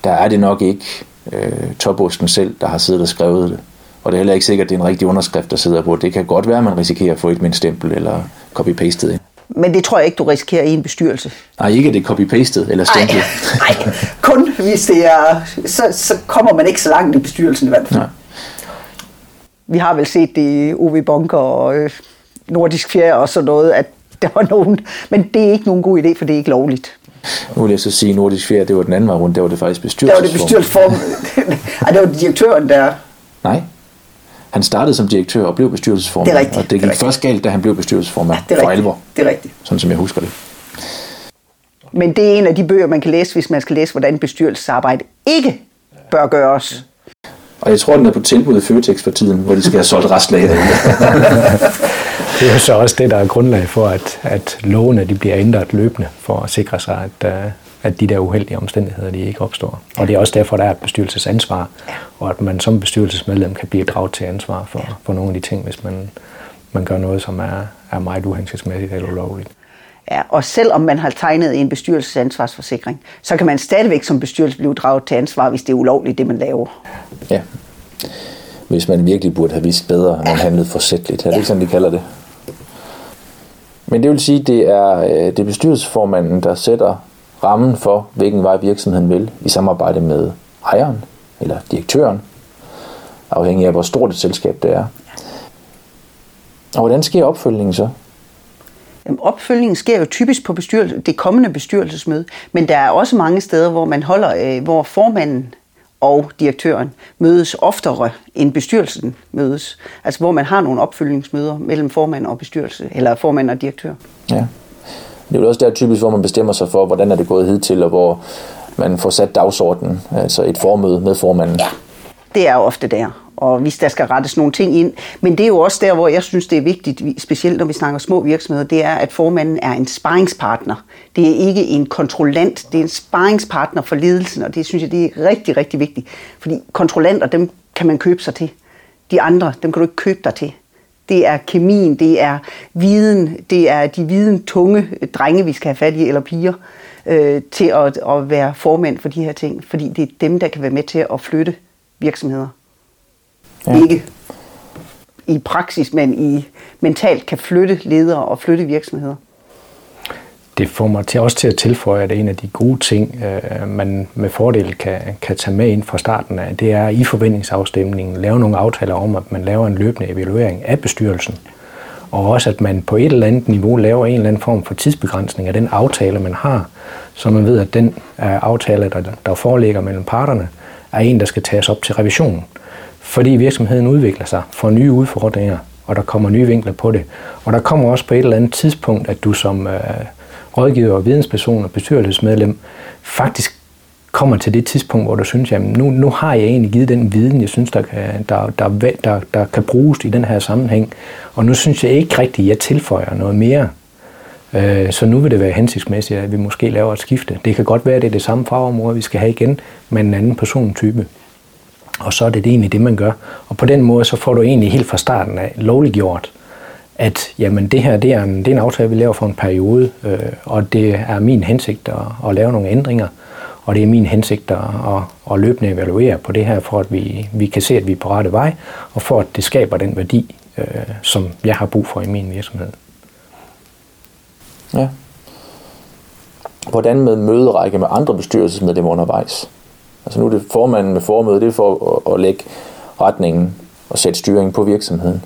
Der 0.04 0.12
er 0.12 0.28
det 0.28 0.40
nok 0.40 0.62
ikke 0.62 0.86
øh, 1.32 1.76
toposten 1.80 2.28
selv, 2.28 2.56
der 2.62 2.68
har 2.68 2.78
siddet 2.78 3.02
og 3.02 3.08
skrevet 3.08 3.50
det. 3.50 3.60
Og 4.04 4.12
det 4.12 4.18
er 4.18 4.20
heller 4.20 4.34
ikke 4.34 4.46
sikkert, 4.46 4.66
at 4.66 4.70
det 4.70 4.76
er 4.76 4.80
en 4.80 4.88
rigtig 4.88 5.08
underskrift, 5.08 5.52
der 5.52 5.58
sidder 5.58 5.82
på. 5.82 5.96
Det 5.96 6.14
kan 6.14 6.26
godt 6.26 6.48
være, 6.48 6.58
at 6.58 6.64
man 6.64 6.78
risikerer 6.78 7.14
at 7.14 7.20
få 7.20 7.30
et 7.30 7.42
med 7.42 7.54
stempel 7.54 7.92
eller 7.92 8.24
copy-pastet. 8.54 9.20
Men 9.50 9.74
det 9.74 9.84
tror 9.84 9.98
jeg 9.98 10.06
ikke, 10.06 10.16
du 10.16 10.24
risikerer 10.24 10.64
i 10.64 10.74
en 10.74 10.84
bestyrelse. 10.84 11.32
Nej, 11.60 11.70
ikke 11.70 11.94
det 11.94 12.06
copy-pastet 12.06 12.72
eller 12.72 12.84
stemplet. 12.84 13.24
Nej, 13.86 13.94
kun 14.22 14.52
hvis 14.52 14.86
det 14.86 15.06
er... 15.06 15.42
Så, 15.66 15.84
så 15.92 16.14
kommer 16.28 16.54
man 16.54 16.68
ikke 16.68 16.82
så 16.82 16.90
langt 16.90 17.16
i 17.16 17.20
bestyrelsen 17.20 17.68
i 17.68 17.70
hvert 17.70 17.88
fald. 17.88 18.00
Nej. 18.00 18.10
Vi 19.68 19.78
har 19.78 19.94
vel 19.94 20.06
set 20.06 20.36
det 20.36 20.70
i 20.70 20.74
UV 20.74 21.02
Bunker 21.02 21.38
og 21.38 21.76
øh, 21.76 21.90
Nordisk 22.48 22.90
Fjerde 22.90 23.14
og 23.14 23.30
sådan 23.30 23.46
noget, 23.46 23.72
at 23.72 23.86
der 24.22 24.30
var 24.34 24.48
nogen... 24.50 24.80
Men 25.10 25.30
det 25.34 25.48
er 25.48 25.52
ikke 25.52 25.66
nogen 25.66 25.82
god 25.82 26.00
idé, 26.00 26.18
for 26.18 26.26
det 26.26 26.34
er 26.34 26.38
ikke 26.38 26.50
lovligt. 26.50 26.92
Nu 27.56 27.62
vil 27.64 27.70
jeg 27.70 27.80
så 27.80 27.92
sige, 27.92 28.10
at 28.10 28.16
Nordisk 28.16 28.48
Fjerde, 28.48 28.66
det 28.66 28.76
var 28.76 28.84
den 28.84 28.94
anden 28.94 29.08
vej 29.08 29.18
rundt, 29.18 29.36
der 29.36 29.42
var 29.42 29.50
det 29.50 29.60
faktisk 29.60 29.82
bestyrelsesform. 29.82 30.24
Der 30.24 30.30
var 30.30 30.34
det 30.34 30.42
bestyrelsesform. 30.42 30.94
Ej, 31.86 31.92
det 31.92 32.08
var 32.08 32.20
direktøren, 32.20 32.70
der... 32.70 32.94
Nej, 33.44 33.62
han 34.52 34.64
startede 34.64 34.96
som 34.96 35.08
direktør 35.08 35.46
og 35.46 35.56
blev 35.56 35.72
bestyrelsesformand. 35.72 36.30
Det 36.30 36.36
er 36.36 36.40
rigtigt. 36.40 36.58
Og 36.58 36.70
det 36.72 36.80
gik 36.82 36.90
det 36.90 36.98
først 36.98 37.22
galt, 37.22 37.44
da 37.44 37.50
han 37.50 37.62
blev 37.62 37.76
bestyrelsesformand 37.76 38.40
ja, 38.40 38.56
det 38.56 38.58
er 38.58 38.64
for 38.64 38.70
alvor. 38.70 38.98
Det 39.16 39.26
er 39.26 39.30
rigtigt. 39.30 39.54
Sådan 39.64 39.80
som 39.80 39.90
jeg 39.90 39.98
husker 39.98 40.22
det. 40.22 40.30
Men 41.92 42.14
det 42.14 42.28
er 42.28 42.38
en 42.38 42.48
af 42.48 42.56
de 42.56 42.64
bøger, 42.64 42.88
man 42.88 43.02
kan 43.02 43.12
læse, 43.12 43.34
hvis 43.34 43.50
man 43.50 43.62
skal 43.62 43.76
læse, 43.76 43.94
hvordan 43.94 44.20
bestyrelsesarbejde 44.20 45.06
ikke 45.26 45.62
bør 46.12 46.28
gøres. 46.28 46.86
Og 47.62 47.72
jeg 47.72 47.80
tror, 47.80 47.98
den 47.98 48.06
er 48.06 48.12
på 48.12 48.20
tilbud 48.20 48.58
i 48.58 48.62
Føtex 48.62 49.04
for 49.04 49.12
tiden, 49.12 49.40
hvor 49.40 49.56
de 49.56 49.62
skal 49.62 49.74
have 49.74 49.84
solgt 49.84 50.12
restlager. 50.12 50.48
det 52.40 52.50
er 52.50 52.54
jo 52.54 52.60
så 52.60 52.74
også 52.74 52.96
det, 52.98 53.12
der 53.12 53.18
er 53.18 53.28
grundlag 53.28 53.68
for, 53.70 53.88
at, 53.88 54.20
at 54.24 54.58
lovene 54.64 55.06
de 55.06 55.16
bliver 55.16 55.38
ændret 55.38 55.74
løbende, 55.74 56.08
for 56.20 56.40
at 56.40 56.50
sikre 56.50 56.80
sig, 56.80 57.10
at, 57.22 57.28
øh, 57.34 57.52
at 57.84 58.00
de 58.00 58.08
der 58.08 58.20
uheldige 58.20 58.58
omstændigheder 58.58 59.12
de 59.12 59.20
ikke 59.20 59.42
opstår. 59.42 59.82
Og 59.98 60.08
det 60.08 60.14
er 60.14 60.20
også 60.20 60.34
derfor, 60.36 60.58
der 60.58 60.64
er 60.64 60.72
et 60.72 60.78
bestyrelsesansvar, 60.78 61.70
og 62.20 62.30
at 62.30 62.42
man 62.42 62.60
som 62.60 62.80
bestyrelsesmedlem 62.80 63.54
kan 63.54 63.68
blive 63.68 63.84
draget 63.84 64.12
til 64.14 64.26
ansvar 64.26 64.66
for, 64.70 65.00
for 65.04 65.14
nogle 65.14 65.30
af 65.30 65.34
de 65.34 65.48
ting, 65.48 65.64
hvis 65.64 65.84
man, 65.84 66.10
man 66.74 66.86
gør 66.86 66.98
noget, 66.98 67.22
som 67.22 67.40
er, 67.40 67.62
er 67.92 68.00
meget 68.00 68.26
uhensigtsmæssigt 68.26 68.94
eller 68.94 69.12
ulovligt. 69.12 69.50
Ja, 70.12 70.22
og 70.30 70.44
selvom 70.44 70.82
man 70.82 71.00
har 71.00 71.10
tegnet 71.10 71.60
en 71.60 71.70
bestyrelsesansvarsforsikring, 71.70 73.02
så 73.22 73.38
kan 73.38 73.46
man 73.46 73.58
stadigvæk 73.58 74.04
som 74.04 74.20
bestyrelse 74.20 74.58
blive 74.58 74.74
draget 74.74 75.04
til 75.04 75.16
ansvar, 75.16 75.50
hvis 75.50 75.62
det 75.64 75.70
er 75.70 75.74
ulovligt, 75.74 76.18
det 76.18 76.28
man 76.28 76.38
laver. 76.38 76.84
Ja, 77.30 77.42
hvis 78.68 78.88
man 78.88 79.06
virkelig 79.06 79.34
burde 79.34 79.54
have 79.54 79.64
vist 79.64 79.88
bedre, 79.88 80.18
når 80.18 80.24
man 80.24 80.36
handlede 80.38 80.66
forsætligt. 80.66 81.26
Er 81.26 81.30
det 81.30 81.38
ikke 81.38 81.48
sådan, 81.48 81.62
de 81.62 81.68
kalder 81.68 81.90
det? 81.90 82.02
Men 83.88 84.04
det 84.04 84.12
vil 84.12 84.20
sige, 84.20 84.40
det 84.40 84.70
er 84.70 84.98
øh, 84.98 85.10
det 85.10 85.40
er 85.40 85.44
bestyrelsesformanden, 85.44 86.42
der 86.42 86.56
sætter 86.56 87.04
rammen 87.44 87.78
for, 87.78 88.08
hvilken 88.14 88.44
vej 88.44 88.58
virksomheden 88.58 89.10
vil, 89.10 89.32
i 89.42 89.50
samarbejde 89.50 90.02
med 90.02 90.32
ejeren 90.66 91.04
eller 91.40 91.58
direktøren, 91.72 92.22
afhængig 93.32 93.66
af, 93.66 93.72
hvor 93.72 93.82
stort 93.82 94.10
et 94.10 94.16
selskab 94.16 94.64
det 94.64 94.74
er. 94.74 94.86
Og 96.76 96.80
hvordan 96.80 97.04
sker 97.04 97.24
opfølgningen 97.24 97.74
så? 97.74 97.90
Jamen, 99.06 99.20
opfølgningen 99.22 99.76
sker 99.76 100.00
jo 100.00 100.06
typisk 100.06 100.46
på 100.46 100.54
bestyrelse, 100.54 101.00
det 101.00 101.18
kommende 101.18 101.50
bestyrelsesmøde, 101.50 102.26
men 102.52 102.68
der 102.68 102.78
er 102.78 102.90
også 102.90 103.16
mange 103.16 103.42
steder, 103.42 103.70
hvor 103.70 103.86
man 103.86 104.04
holder, 104.04 104.56
øh, 104.58 104.64
hvor 104.64 104.84
formanden 104.84 105.54
og 106.02 106.32
direktøren 106.40 106.94
mødes 107.20 107.54
oftere 107.54 108.10
end 108.36 108.54
bestyrelsen 108.54 109.16
mødes. 109.32 109.78
Altså 110.04 110.20
hvor 110.20 110.32
man 110.32 110.46
har 110.46 110.62
nogle 110.62 110.82
opfølgningsmøder 110.82 111.58
mellem 111.58 111.90
formand 111.90 112.26
og 112.26 112.38
bestyrelse, 112.38 112.90
eller 112.92 113.16
formand 113.16 113.50
og 113.50 113.62
direktør. 113.62 113.94
Ja. 114.32 114.46
Det 115.32 115.38
er 115.38 115.42
jo 115.42 115.48
også 115.48 115.66
der 115.66 115.72
typisk, 115.72 116.02
hvor 116.02 116.10
man 116.10 116.22
bestemmer 116.22 116.54
sig 116.54 116.70
for, 116.70 116.86
hvordan 116.86 117.12
er 117.12 117.16
det 117.16 117.28
gået 117.28 117.48
hidtil, 117.48 117.84
og 117.84 117.90
hvor 117.90 118.20
man 118.78 118.98
får 118.98 119.10
sat 119.10 119.36
dagsordenen, 119.36 120.02
altså 120.18 120.44
et 120.44 120.58
formøde 120.58 121.00
med 121.00 121.16
formanden. 121.16 121.60
Ja, 121.60 121.68
det 122.36 122.48
er 122.48 122.56
jo 122.56 122.62
ofte 122.62 122.88
der 122.88 123.10
og 123.42 123.60
hvis 123.60 123.78
der 123.78 123.88
skal 123.88 124.06
rettes 124.06 124.38
nogle 124.38 124.52
ting 124.52 124.76
ind. 124.76 124.94
Men 125.22 125.38
det 125.38 125.44
er 125.44 125.48
jo 125.48 125.60
også 125.60 125.78
der, 125.82 125.94
hvor 125.94 126.08
jeg 126.08 126.24
synes, 126.24 126.48
det 126.48 126.58
er 126.58 126.62
vigtigt, 126.62 127.02
specielt 127.22 127.58
når 127.58 127.66
vi 127.66 127.74
snakker 127.74 128.00
små 128.00 128.20
virksomheder, 128.20 128.68
det 128.68 128.84
er, 128.84 128.96
at 128.96 129.12
formanden 129.12 129.60
er 129.62 129.72
en 129.72 129.88
sparringspartner. 129.88 130.76
Det 131.16 131.30
er 131.30 131.48
ikke 131.48 131.64
en 131.64 131.86
kontrollant, 131.86 132.68
det 132.72 132.78
er 132.78 132.82
en 132.82 132.90
sparringspartner 132.90 133.82
for 133.82 133.96
ledelsen, 133.96 134.44
og 134.44 134.56
det 134.56 134.66
synes 134.66 134.82
jeg, 134.82 134.92
det 134.92 135.06
er 135.06 135.30
rigtig, 135.30 135.58
rigtig 135.58 135.80
vigtigt. 135.80 136.08
Fordi 136.40 136.60
kontrollanter, 136.72 137.28
dem 137.28 137.50
kan 137.76 137.88
man 137.88 137.98
købe 137.98 138.24
sig 138.24 138.36
til. 138.36 138.52
De 139.12 139.22
andre, 139.22 139.54
dem 139.64 139.72
kan 139.72 139.80
du 139.80 139.84
ikke 139.84 139.96
købe 139.96 140.20
dig 140.24 140.36
til. 140.36 140.54
Det 141.12 141.28
er 141.28 141.38
kemien, 141.38 141.96
det 141.96 142.22
er 142.22 142.40
viden, 142.74 143.38
det 143.50 143.70
er 143.70 143.88
de 143.88 144.08
viden 144.08 144.44
tunge 144.44 144.88
drenge, 145.14 145.46
vi 145.46 145.54
skal 145.54 145.68
have 145.68 145.76
fat 145.76 145.94
i, 145.94 146.08
eller 146.08 146.22
piger, 146.22 146.54
øh, 147.06 147.42
til 147.52 147.66
at, 147.66 147.98
at 147.98 148.30
være 148.30 148.54
formand 148.54 148.98
for 148.98 149.10
de 149.10 149.24
her 149.24 149.32
ting. 149.32 149.64
Fordi 149.64 149.90
det 149.90 150.04
er 150.04 150.14
dem, 150.22 150.40
der 150.40 150.48
kan 150.48 150.62
være 150.62 150.72
med 150.72 150.84
til 150.84 151.06
at 151.14 151.22
flytte 151.22 151.56
virksomheder. 152.00 152.48
Ja. 153.68 153.82
Ikke 153.82 154.04
i 155.28 155.40
praksis, 155.40 155.94
men 155.94 156.14
i 156.14 156.48
mentalt 156.80 157.26
kan 157.26 157.38
flytte 157.38 157.80
ledere 157.84 158.26
og 158.26 158.40
flytte 158.40 158.66
virksomheder. 158.66 159.16
Det 160.62 160.70
får 160.70 160.88
mig 160.88 161.08
til 161.08 161.20
også 161.20 161.38
til 161.38 161.48
at 161.48 161.56
tilføje, 161.56 162.04
at 162.04 162.12
en 162.12 162.28
af 162.28 162.36
de 162.36 162.48
gode 162.48 162.80
ting, 162.80 163.24
øh, 163.26 163.68
man 163.68 164.08
med 164.16 164.30
fordel 164.30 164.76
kan, 164.76 165.00
kan 165.22 165.36
tage 165.36 165.58
med 165.58 165.68
ind 165.68 165.84
fra 165.84 165.98
starten 165.98 166.40
af, 166.40 166.58
det 166.58 166.72
er 166.72 166.88
i 166.88 167.04
forventningsafstemningen 167.04 168.18
lave 168.18 168.40
nogle 168.40 168.58
aftaler 168.58 168.94
om, 168.94 169.16
at 169.16 169.32
man 169.32 169.42
laver 169.42 169.68
en 169.68 169.76
løbende 169.76 170.10
evaluering 170.10 170.66
af 170.66 170.80
bestyrelsen. 170.80 171.38
Og 172.12 172.30
også 172.30 172.50
at 172.50 172.62
man 172.62 172.82
på 172.82 172.98
et 172.98 173.06
eller 173.06 173.28
andet 173.28 173.48
niveau 173.48 173.76
laver 173.76 174.06
en 174.06 174.14
eller 174.14 174.28
anden 174.28 174.42
form 174.42 174.64
for 174.64 174.74
tidsbegrænsning 174.74 175.48
af 175.48 175.54
den 175.54 175.70
aftale, 175.72 176.20
man 176.20 176.34
har, 176.34 176.70
så 177.14 177.30
man 177.30 177.46
ved, 177.46 177.60
at 177.60 177.74
den 177.74 177.88
øh, 178.20 178.44
aftale, 178.44 178.90
der, 178.90 179.02
der 179.26 179.36
foreligger 179.36 179.82
mellem 179.82 180.04
parterne, 180.04 180.48
er 180.92 181.00
en, 181.00 181.20
der 181.20 181.26
skal 181.26 181.44
tages 181.44 181.70
op 181.70 181.82
til 181.82 181.96
revision 181.96 182.46
fordi 183.00 183.30
virksomheden 183.30 183.88
udvikler 183.88 184.26
sig, 184.26 184.42
får 184.52 184.70
nye 184.70 184.92
udfordringer, 184.92 185.58
og 185.86 185.96
der 185.96 186.02
kommer 186.02 186.30
nye 186.30 186.48
vinkler 186.48 186.74
på 186.74 186.92
det. 186.92 187.04
Og 187.46 187.54
der 187.54 187.60
kommer 187.60 187.92
også 187.92 188.08
på 188.08 188.14
et 188.14 188.20
eller 188.20 188.38
andet 188.38 188.54
tidspunkt, 188.54 189.10
at 189.10 189.24
du 189.24 189.34
som 189.34 189.68
øh, 189.68 189.80
rådgiver, 190.58 191.00
vidensperson 191.00 191.64
og 191.64 191.72
bestyrelsesmedlem 191.72 192.58
faktisk 193.02 193.62
kommer 194.12 194.38
til 194.38 194.54
det 194.54 194.66
tidspunkt, 194.66 195.06
hvor 195.06 195.16
du 195.16 195.24
synes, 195.24 195.52
at 195.52 195.62
nu, 195.62 195.90
nu 195.90 196.10
har 196.10 196.34
jeg 196.34 196.44
egentlig 196.44 196.72
givet 196.72 196.90
den 196.90 197.14
viden, 197.14 197.42
jeg 197.42 197.50
synes, 197.50 197.72
der 197.72 197.82
kan, 197.82 198.26
der, 198.30 198.50
der, 198.60 198.92
der, 199.04 199.20
der 199.34 199.46
kan 199.46 199.64
bruges 199.64 200.00
i 200.06 200.10
den 200.10 200.26
her 200.26 200.40
sammenhæng. 200.40 200.94
Og 201.34 201.46
nu 201.46 201.54
synes 201.54 201.84
jeg 201.84 201.92
ikke 201.92 202.20
rigtigt, 202.20 202.46
at 202.46 202.50
jeg 202.50 202.60
tilføjer 202.60 203.16
noget 203.16 203.36
mere. 203.36 203.70
Øh, 204.54 204.92
så 204.92 205.06
nu 205.06 205.20
vil 205.20 205.32
det 205.32 205.40
være 205.40 205.52
hensigtsmæssigt, 205.52 206.20
at 206.20 206.32
vi 206.32 206.38
måske 206.38 206.70
laver 206.70 206.94
et 206.94 207.00
skifte. 207.00 207.40
Det 207.46 207.56
kan 207.56 207.66
godt 207.66 207.86
være, 207.86 207.96
at 207.96 208.02
det 208.02 208.08
er 208.08 208.12
det 208.12 208.22
samme 208.22 208.46
fagområde, 208.46 208.96
vi 208.96 209.02
skal 209.02 209.20
have 209.20 209.30
igen, 209.30 209.60
men 209.90 210.06
en 210.06 210.14
anden 210.14 210.36
persontype. 210.36 211.06
Og 212.00 212.14
så 212.14 212.26
er 212.26 212.30
det 212.30 212.48
egentlig 212.48 212.72
det, 212.72 212.82
man 212.82 212.96
gør. 212.96 213.12
Og 213.48 213.58
på 213.58 213.66
den 213.66 213.82
måde, 213.82 214.06
så 214.06 214.16
får 214.16 214.34
du 214.34 214.42
egentlig 214.42 214.72
helt 214.72 214.88
fra 214.88 214.98
starten 214.98 215.38
af 215.38 215.54
lovliggjort, 215.56 216.32
at 217.02 217.34
jamen, 217.40 217.68
det 217.68 217.84
her 217.84 217.98
det 217.98 218.14
er, 218.14 218.24
en, 218.24 218.38
det 218.38 218.48
er 218.48 218.52
en 218.52 218.58
aftale, 218.58 218.90
vi 218.90 218.96
laver 218.96 219.14
for 219.14 219.26
en 219.26 219.34
periode, 219.34 219.92
øh, 220.04 220.20
og 220.46 220.74
det 220.74 220.96
er 221.08 221.20
min 221.20 221.44
hensigt 221.44 221.90
at, 221.90 222.30
at 222.30 222.36
lave 222.36 222.52
nogle 222.52 222.70
ændringer, 222.70 223.08
og 223.66 223.76
det 223.76 223.84
er 223.84 223.88
min 223.88 224.06
hensigt 224.06 224.52
at, 224.52 224.58
at, 224.58 225.02
at 225.34 225.40
løbende 225.40 225.72
evaluere 225.72 226.18
på 226.18 226.32
det 226.32 226.46
her, 226.46 226.60
for 226.60 226.80
at 226.80 226.92
vi, 226.92 227.30
vi 227.34 227.46
kan 227.46 227.62
se, 227.62 227.78
at 227.78 227.88
vi 227.88 227.92
er 227.92 227.96
på 227.96 228.10
rette 228.10 228.32
vej, 228.32 228.56
og 228.94 229.02
for 229.02 229.20
at 229.20 229.28
det 229.36 229.44
skaber 229.44 229.78
den 229.78 229.98
værdi, 229.98 230.36
øh, 230.58 230.66
som 231.02 231.30
jeg 231.46 231.56
har 231.56 231.66
brug 231.66 231.88
for 231.88 232.02
i 232.02 232.08
min 232.08 232.32
virksomhed. 232.32 232.68
Ja. 234.74 234.88
Hvordan 236.70 237.00
med 237.00 237.16
møderække 237.16 237.78
med 237.78 237.88
andre 237.90 238.16
bestyrelsesmedlemmer 238.16 238.92
undervejs? 238.92 239.50
Altså 240.06 240.20
nu 240.20 240.26
er 240.26 240.30
det 240.30 240.44
formanden 240.52 240.94
med 240.94 241.02
formøde, 241.02 241.40
det 241.40 241.48
er 241.48 241.52
for 241.52 242.02
at, 242.08 242.14
at 242.14 242.20
lægge 242.20 242.44
retningen 243.02 243.56
og 243.90 244.00
sætte 244.00 244.20
styring 244.20 244.54
på 244.54 244.64
virksomheden. 244.64 245.24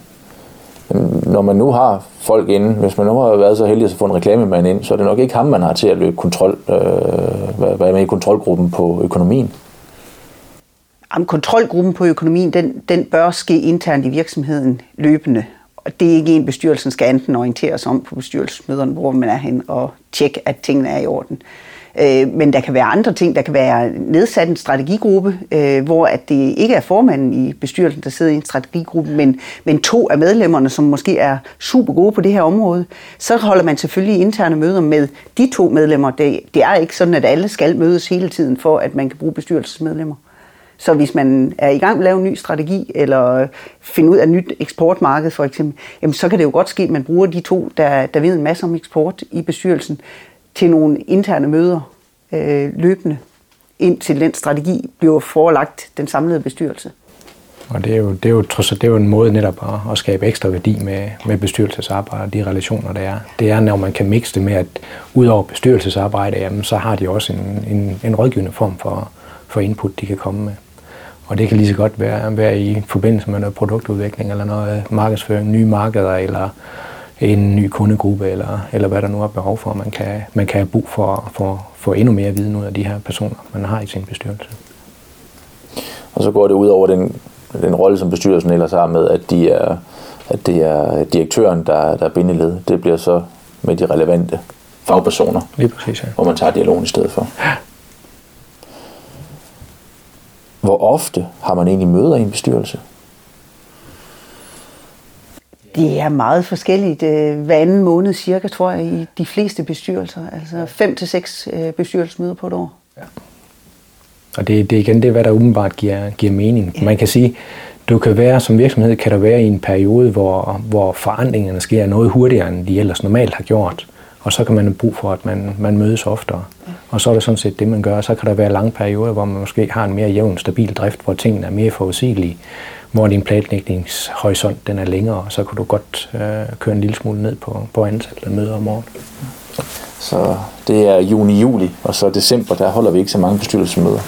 Men 0.90 1.24
når 1.26 1.42
man 1.42 1.56
nu 1.56 1.72
har 1.72 2.04
folk 2.20 2.50
inde, 2.50 2.74
hvis 2.74 2.98
man 2.98 3.08
nu 3.08 3.20
har 3.20 3.36
været 3.36 3.58
så 3.58 3.66
heldig 3.66 3.86
at 3.86 3.94
få 3.94 4.06
en 4.06 4.16
reklamemand 4.16 4.68
ind, 4.68 4.84
så 4.84 4.94
er 4.94 4.98
det 4.98 5.06
nok 5.06 5.20
ikke 5.20 5.34
ham, 5.34 5.46
man 5.46 5.62
har 5.62 5.74
til 5.74 5.88
at 5.88 5.98
løbe 5.98 6.16
kontrol, 6.16 6.58
øh, 6.70 7.80
være 7.80 7.94
med 7.94 8.02
i 8.02 8.06
kontrolgruppen 8.06 8.72
på 8.72 9.02
økonomien. 9.04 9.52
Jamen, 11.14 11.26
kontrolgruppen 11.26 11.94
på 11.94 12.06
økonomien, 12.06 12.52
den, 12.52 12.84
den 12.90 13.06
bør 13.06 13.32
ske 13.32 13.62
internt 13.62 14.06
i 14.06 14.10
virksomheden 14.10 14.82
løbende. 14.98 15.46
Og 15.78 16.00
det 16.00 16.12
er 16.12 16.16
ikke 16.16 16.36
en, 16.36 16.46
bestyrelsen 16.46 16.92
skal 16.92 17.10
enten 17.10 17.36
orientere 17.36 17.78
sig 17.78 17.92
om 17.92 18.02
på 18.02 18.16
bestyrelsesmøderne, 18.16 18.92
hvor 18.92 19.12
man 19.12 19.30
er 19.30 19.38
hen 19.38 19.64
og 19.68 19.90
tjekke, 20.12 20.48
at 20.50 20.56
tingene 20.58 20.90
er 20.90 21.00
i 21.00 21.08
orden. 21.08 21.42
Øh, 21.42 21.75
Øh, 22.00 22.28
men 22.34 22.54
der 22.54 22.62
kan 22.62 22.74
være 22.74 22.84
andre 22.84 23.14
ting. 23.14 23.36
Der 23.36 23.42
kan 23.42 23.54
være 23.54 23.92
nedsat 23.98 24.50
en 24.50 24.56
strategigruppe, 24.56 25.40
øh, 25.52 25.84
hvor 25.86 26.06
at 26.06 26.30
det 26.30 26.54
ikke 26.58 26.74
er 26.74 26.82
formanden 26.82 27.48
i 27.48 27.54
bestyrelsen, 27.54 28.02
der 28.02 28.10
sidder 28.10 28.32
i 28.32 28.36
en 28.36 28.46
strategigruppe, 28.46 29.12
men, 29.12 29.40
men 29.64 29.82
to 29.82 30.10
af 30.10 30.18
medlemmerne, 30.18 30.70
som 30.70 30.86
måske 30.86 31.18
er 31.18 31.38
super 31.60 31.94
gode 31.94 32.12
på 32.12 32.22
det 32.22 32.32
her 32.32 32.42
område. 32.42 32.86
Så 33.18 33.38
holder 33.38 33.64
man 33.64 33.78
selvfølgelig 33.78 34.22
interne 34.22 34.56
møder 34.56 34.82
med 34.82 35.08
de 35.38 35.50
to 35.54 35.70
medlemmer. 35.70 36.12
Det, 36.12 36.40
det 36.54 36.64
er 36.64 36.76
ikke 36.76 36.96
sådan, 36.96 37.14
at 37.14 37.26
alle 37.26 37.48
skal 37.48 37.78
mødes 37.78 38.08
hele 38.08 38.30
tiden, 38.30 38.58
for 38.58 38.78
at 38.78 38.96
man 38.96 39.10
kan 39.10 39.18
bruge 39.18 39.34
bestyrelsesmedlemmer. 39.34 40.16
Så 40.78 40.94
hvis 40.94 41.16
man 41.16 41.54
er 41.58 41.70
i 41.70 41.78
gang 41.78 41.98
med 41.98 42.06
at 42.06 42.10
lave 42.10 42.18
en 42.18 42.24
ny 42.24 42.36
strategi, 42.36 42.92
eller 42.96 43.48
finde 43.82 44.10
ud 44.10 44.18
af 44.18 44.24
et 44.24 44.30
nyt 44.30 44.54
eksportmarked 44.60 45.32
for 45.32 45.44
eksempel, 45.44 45.80
jamen 46.02 46.14
så 46.14 46.30
kan 46.30 46.40
det 46.40 46.46
jo 46.46 46.50
godt 46.54 46.70
ske, 46.70 46.84
at 46.84 46.90
man 46.90 47.04
bruger 47.04 47.26
de 47.26 47.42
to, 47.42 47.72
der, 47.78 48.06
der 48.06 48.20
ved 48.20 48.34
en 48.34 48.44
masse 48.44 48.64
om 48.64 48.76
eksport 48.76 49.24
i 49.32 49.42
bestyrelsen, 49.42 50.02
til 50.56 50.70
nogle 50.70 50.98
interne 50.98 51.48
møder 51.48 51.92
øh, 52.32 52.72
løbende, 52.76 53.18
indtil 53.80 54.20
den 54.20 54.34
strategi 54.34 54.90
bliver 55.00 55.20
forelagt 55.20 55.90
den 55.98 56.08
samlede 56.08 56.40
bestyrelse. 56.40 56.92
Og 57.70 57.84
det 57.84 57.94
er 57.94 57.98
jo, 57.98 58.12
det 58.12 58.26
er 58.26 58.30
jo, 58.30 58.42
trods 58.42 58.70
det 58.70 58.84
er 58.84 58.88
jo 58.88 58.96
en 58.96 59.08
måde 59.08 59.34
netop 59.34 59.64
at, 59.64 59.92
at 59.92 59.98
skabe 59.98 60.26
ekstra 60.26 60.50
værdi 60.50 60.80
med, 60.84 61.10
med 61.26 61.38
bestyrelsesarbejde 61.38 62.24
og 62.24 62.34
de 62.34 62.44
relationer, 62.44 62.94
der 62.94 63.02
er. 63.02 63.20
Det 63.40 63.52
er, 63.52 63.60
når 63.60 63.76
man 63.76 63.94
kan 63.94 64.10
mixe 64.10 64.36
det 64.36 64.44
med, 64.44 64.54
at 64.54 64.68
udover 65.14 65.44
bestyrelsesarbejde, 65.44 66.38
jamen, 66.38 66.64
så 66.64 66.78
har 66.78 66.96
de 66.96 67.10
også 67.10 67.34
en, 67.34 67.66
en, 67.68 68.00
en 68.04 68.16
rådgivende 68.16 68.52
form 68.52 68.78
for, 68.78 69.12
for 69.48 69.60
input, 69.60 70.02
de 70.02 70.06
kan 70.06 70.18
komme 70.18 70.46
med. 70.46 70.54
Og 71.28 71.38
det 71.38 71.48
kan 71.48 71.58
lige 71.58 71.70
så 71.70 71.76
godt 71.76 72.00
være, 72.00 72.38
være 72.38 72.60
i 72.60 72.84
forbindelse 72.88 73.32
med 73.32 73.40
noget 73.40 73.56
produktudvikling, 73.56 74.32
eller 74.32 74.46
noget 74.46 74.84
markedsføring, 74.92 75.52
nye 75.52 75.66
markeder, 75.66 76.16
eller 76.16 76.50
en 77.20 77.56
ny 77.56 77.68
kundegruppe, 77.68 78.30
eller, 78.30 78.60
eller 78.72 78.88
hvad 78.88 79.02
der 79.02 79.08
nu 79.08 79.24
er 79.24 79.28
behov 79.28 79.58
for. 79.58 79.74
Man 79.74 79.92
kan, 79.92 80.22
man 80.34 80.48
kan 80.48 80.60
have 80.60 80.68
brug 80.68 80.90
for, 80.90 81.32
for, 81.34 81.68
for 81.76 81.94
endnu 81.94 82.14
mere 82.14 82.32
viden 82.32 82.56
ud 82.56 82.66
af 82.66 82.74
de 82.74 82.86
her 82.86 83.00
personer, 83.00 83.36
man 83.54 83.66
har 83.66 83.82
i 83.82 83.88
sin 83.88 84.06
bestyrelse. 84.06 84.50
Og 86.16 86.24
så 86.24 86.32
går 86.32 86.48
det 86.48 86.56
ud 86.56 86.68
over 86.68 86.88
den, 86.88 87.22
den 87.62 87.76
rolle, 87.76 87.98
som 87.98 88.10
bestyrelsen 88.10 88.52
ellers 88.52 88.72
har 88.72 88.88
med, 88.88 89.08
at, 89.08 89.30
de 89.30 89.50
er, 89.50 89.78
at 90.30 90.46
det 90.46 90.62
er 90.64 91.04
direktøren, 91.04 91.64
der, 91.64 91.98
der 91.98 92.06
er 92.06 92.10
bindeled. 92.10 92.60
Det 92.68 92.82
bliver 92.82 92.98
så 92.98 93.22
med 93.62 93.76
de 93.76 93.86
relevante 93.86 94.40
fagpersoner, 94.84 95.42
Lige 95.58 95.70
præcis, 95.70 96.04
ja. 96.04 96.08
hvor 96.16 96.24
man 96.24 96.36
tager 96.36 96.52
dialogen 96.52 96.84
i 96.84 96.88
stedet 96.88 97.12
for. 97.12 97.28
Ja. 97.40 97.52
Hvor 100.62 100.82
ofte 100.82 101.28
har 101.42 101.54
man 101.54 101.68
egentlig 101.68 101.88
møder 101.88 102.16
i 102.16 102.22
en 102.22 102.32
bestyrelse? 102.32 102.80
Det 105.76 106.00
er 106.00 106.10
meget 106.10 106.46
forskelligt. 106.46 107.04
øh, 107.04 107.40
Hver 107.40 107.56
anden 107.56 107.84
måned 107.84 108.14
cirka, 108.14 108.48
tror 108.48 108.72
jeg, 108.72 108.86
i 108.86 109.06
de 109.18 109.26
fleste 109.26 109.64
bestyrelser. 109.64 110.22
Altså 110.34 110.66
fem 110.66 110.96
til 110.96 111.08
seks 111.08 111.48
øh, 111.54 111.72
bestyrelsesmøder 111.74 112.34
på 112.34 112.48
et 112.48 112.54
år. 112.54 112.74
Og 114.38 114.48
det, 114.48 114.70
det 114.70 114.76
er 114.76 114.80
igen 114.80 115.02
det, 115.02 115.12
hvad 115.12 115.24
der 115.24 115.32
umiddelbart 115.32 115.76
giver, 115.76 116.10
giver 116.10 116.32
mening. 116.34 116.84
Man 116.84 116.98
kan 116.98 117.08
sige, 117.08 117.36
du 117.90 117.98
kan 117.98 118.18
være 118.18 118.40
som 118.40 118.58
virksomhed, 118.58 118.96
kan 118.96 119.12
der 119.12 119.18
være 119.18 119.44
i 119.44 119.48
en 119.48 119.60
periode, 119.60 120.12
hvor, 120.12 120.62
hvor 120.70 120.92
forandringerne 120.92 121.62
sker 121.62 121.86
noget 121.86 122.10
hurtigere, 122.10 122.48
end 122.48 122.68
de 122.68 122.80
ellers 122.80 123.04
normalt 123.04 123.34
har 123.34 123.44
gjort. 123.44 123.88
Og 124.20 124.34
så 124.34 124.44
kan 124.44 124.56
man 124.56 124.66
have 124.66 124.74
brug 124.74 124.96
for, 124.96 125.12
at 125.12 125.26
man, 125.26 125.56
man 125.60 125.78
mødes 125.78 126.06
oftere. 126.06 126.44
Og 126.90 127.02
så 127.02 127.10
er 127.10 127.14
det 127.14 127.24
sådan 127.24 127.38
set 127.38 127.60
det, 127.60 127.68
man 127.68 127.82
gør. 127.82 128.02
Så 128.02 128.16
kan 128.16 128.30
der 128.30 128.34
være 128.34 128.52
lange 128.52 128.72
perioder, 128.72 129.14
hvor 129.14 129.26
man 129.26 129.40
måske 129.40 129.68
har 129.72 129.86
en 129.86 129.94
mere 129.94 130.10
jævn, 130.10 130.38
stabil 130.38 130.74
drift, 130.74 131.02
hvor 131.04 131.14
tingene 131.14 131.48
er 131.48 131.52
mere 131.52 131.72
forudsigelige, 131.72 132.38
hvor 132.96 133.08
din 133.08 133.22
planlægningshorisont 133.22 134.68
den 134.68 134.80
er 134.80 134.86
længere, 134.86 135.16
og 135.16 135.32
så 135.32 135.44
kan 135.44 135.58
du 135.58 135.64
godt 135.64 136.10
øh, 136.14 136.56
køre 136.60 136.76
en 136.76 136.82
lille 136.82 136.96
smule 136.96 137.22
ned 137.22 137.36
på, 137.36 137.68
på 137.74 137.86
antallet 137.86 138.24
af 138.24 138.32
møder 138.32 138.56
om 138.56 138.68
året. 138.68 138.84
Så 140.00 140.38
det 140.68 140.88
er 140.88 141.00
juni-juli, 141.00 141.72
og 141.84 141.96
så 141.96 142.10
december, 142.10 142.56
der 142.56 142.70
holder 142.70 142.92
vi 142.92 143.00
ikke 143.00 143.12
så 143.12 143.18
mange 143.18 143.40
bestyrelsesmøder. 143.40 144.00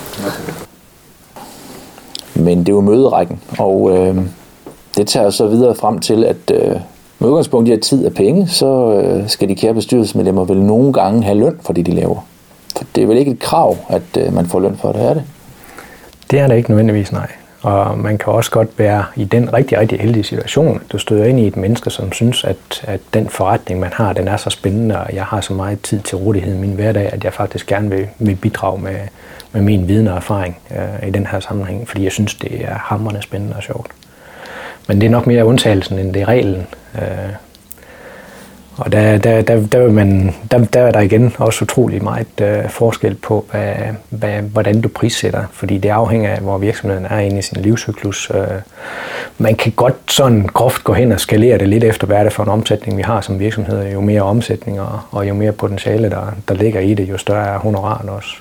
Men 2.36 2.60
det 2.60 2.70
er 2.70 2.74
jo 2.74 2.82
møderækken, 2.82 3.40
og 3.60 3.98
øh, 3.98 4.18
det 4.98 5.08
tager 5.08 5.30
så 5.30 5.48
videre 5.48 5.76
frem 5.76 6.00
til, 6.00 6.24
at 6.24 6.52
øh, 6.54 6.76
med 7.20 7.30
udgangspunkt 7.30 7.70
i, 7.70 7.72
at 7.72 7.82
tid 7.82 8.06
er 8.06 8.10
penge, 8.10 8.48
så 8.48 9.02
øh, 9.02 9.30
skal 9.30 9.50
de 9.50 9.56
kære 9.56 9.74
bestyrelsesmedlemmer 9.74 10.46
vel 10.46 10.58
nogle 10.58 10.94
gange 10.94 11.24
have 11.24 11.38
løn 11.38 11.60
for 11.62 11.74
det, 11.74 11.86
de 11.86 11.92
laver. 11.92 12.28
For 12.78 12.84
det 12.96 13.04
er 13.04 13.08
vel 13.08 13.18
ikke 13.18 13.32
et 13.32 13.40
krav, 13.40 13.78
at 13.90 14.18
øh, 14.18 14.34
man 14.34 14.46
får 14.46 14.60
løn 14.60 14.78
for 14.78 14.92
det, 14.92 15.02
er 15.02 15.14
det? 15.14 15.24
Det 16.32 16.40
er 16.40 16.48
der 16.48 16.56
ikke 16.56 16.70
nødvendigvis, 16.70 17.12
nej. 17.12 17.28
Og 17.68 17.98
man 17.98 18.18
kan 18.18 18.34
også 18.34 18.52
godt 18.52 18.80
være 18.80 19.06
i 19.16 19.24
den 19.24 19.54
rigtig, 19.54 19.78
rigtig 19.78 20.00
heldige 20.00 20.24
situation, 20.24 20.82
at 20.86 20.92
du 20.92 20.98
støder 20.98 21.26
ind 21.26 21.40
i 21.40 21.48
et 21.48 21.58
menneske, 21.58 21.90
som 21.90 22.12
synes, 22.12 22.44
at, 22.44 22.58
at 22.84 23.00
den 23.14 23.30
forretning, 23.30 23.80
man 23.80 23.94
har, 23.94 24.14
den 24.14 24.28
er 24.28 24.38
så 24.38 24.50
spændende, 24.50 25.00
og 25.00 25.14
jeg 25.14 25.24
har 25.24 25.42
så 25.42 25.54
meget 25.54 25.82
tid 25.82 26.00
til 26.02 26.18
rådighed 26.18 26.56
i 26.56 26.58
min 26.58 26.76
hverdag, 26.76 27.10
at 27.14 27.24
jeg 27.24 27.34
faktisk 27.34 27.68
gerne 27.68 27.90
vil, 27.90 28.08
vil 28.20 28.36
bidrage 28.36 28.82
med, 28.82 28.96
med 29.52 29.62
min 29.62 29.88
viden 29.88 30.08
og 30.08 30.16
erfaring 30.16 30.58
øh, 30.72 31.08
i 31.08 31.12
den 31.12 31.26
her 31.28 31.40
sammenhæng, 31.40 31.88
fordi 31.88 32.04
jeg 32.04 32.12
synes, 32.12 32.36
det 32.36 32.64
er 32.64 32.76
hammerende 32.76 33.22
spændende 33.22 33.56
og 33.56 33.64
sjovt. 33.64 33.92
Men 34.88 35.02
det 35.02 35.08
er 35.08 35.12
nok 35.12 35.28
mere 35.28 35.46
undtagelsen, 35.46 36.00
end 36.00 36.14
det 36.14 36.22
er 36.22 36.28
reglen. 36.28 36.68
Øh, 36.96 37.02
og 38.78 38.92
der, 38.92 39.18
der, 39.18 39.42
der, 39.42 39.68
der, 39.68 39.80
vil 39.80 39.92
man, 39.92 40.36
der, 40.52 40.66
der 40.66 40.82
er 40.82 40.92
der 40.92 41.00
igen 41.00 41.34
også 41.38 41.66
utrolig 41.66 42.04
meget 42.04 42.42
øh, 42.42 42.70
forskel 42.70 43.16
på, 43.16 43.46
hvad, 43.52 43.74
hvad, 44.10 44.42
hvordan 44.42 44.82
du 44.82 44.90
prissætter, 44.90 45.44
fordi 45.52 45.78
det 45.78 45.90
afhænger 45.90 46.32
af, 46.32 46.40
hvor 46.40 46.58
virksomheden 46.58 47.06
er 47.06 47.20
inde 47.20 47.40
i 47.40 47.42
sin 47.42 47.62
livscyklus. 47.62 48.32
Øh, 48.34 48.48
man 49.38 49.56
kan 49.56 49.72
godt 49.72 49.96
sådan 50.12 50.48
groft 50.48 50.84
gå 50.84 50.94
hen 50.94 51.12
og 51.12 51.20
skalere 51.20 51.58
det 51.58 51.70
lidt 51.70 51.84
efter, 51.84 52.08
hvad 52.08 52.18
er 52.18 52.24
det 52.24 52.34
for 52.34 52.44
en 52.44 52.50
omsætning, 52.50 52.98
vi 52.98 53.04
har 53.04 53.22
som 53.22 53.40
virksomhed. 53.40 53.92
Jo 53.92 54.02
mere 54.02 54.22
omsætning 54.22 54.82
og, 54.82 55.00
og 55.12 55.28
jo 55.30 55.34
mere 55.34 55.52
potentiale, 55.52 56.10
der, 56.10 56.36
der 56.48 56.54
ligger 56.54 56.80
i 56.80 56.94
det, 56.94 57.10
jo 57.10 57.18
større 57.18 57.48
er 57.48 57.60
honoraren 57.60 58.10
også. 58.10 58.36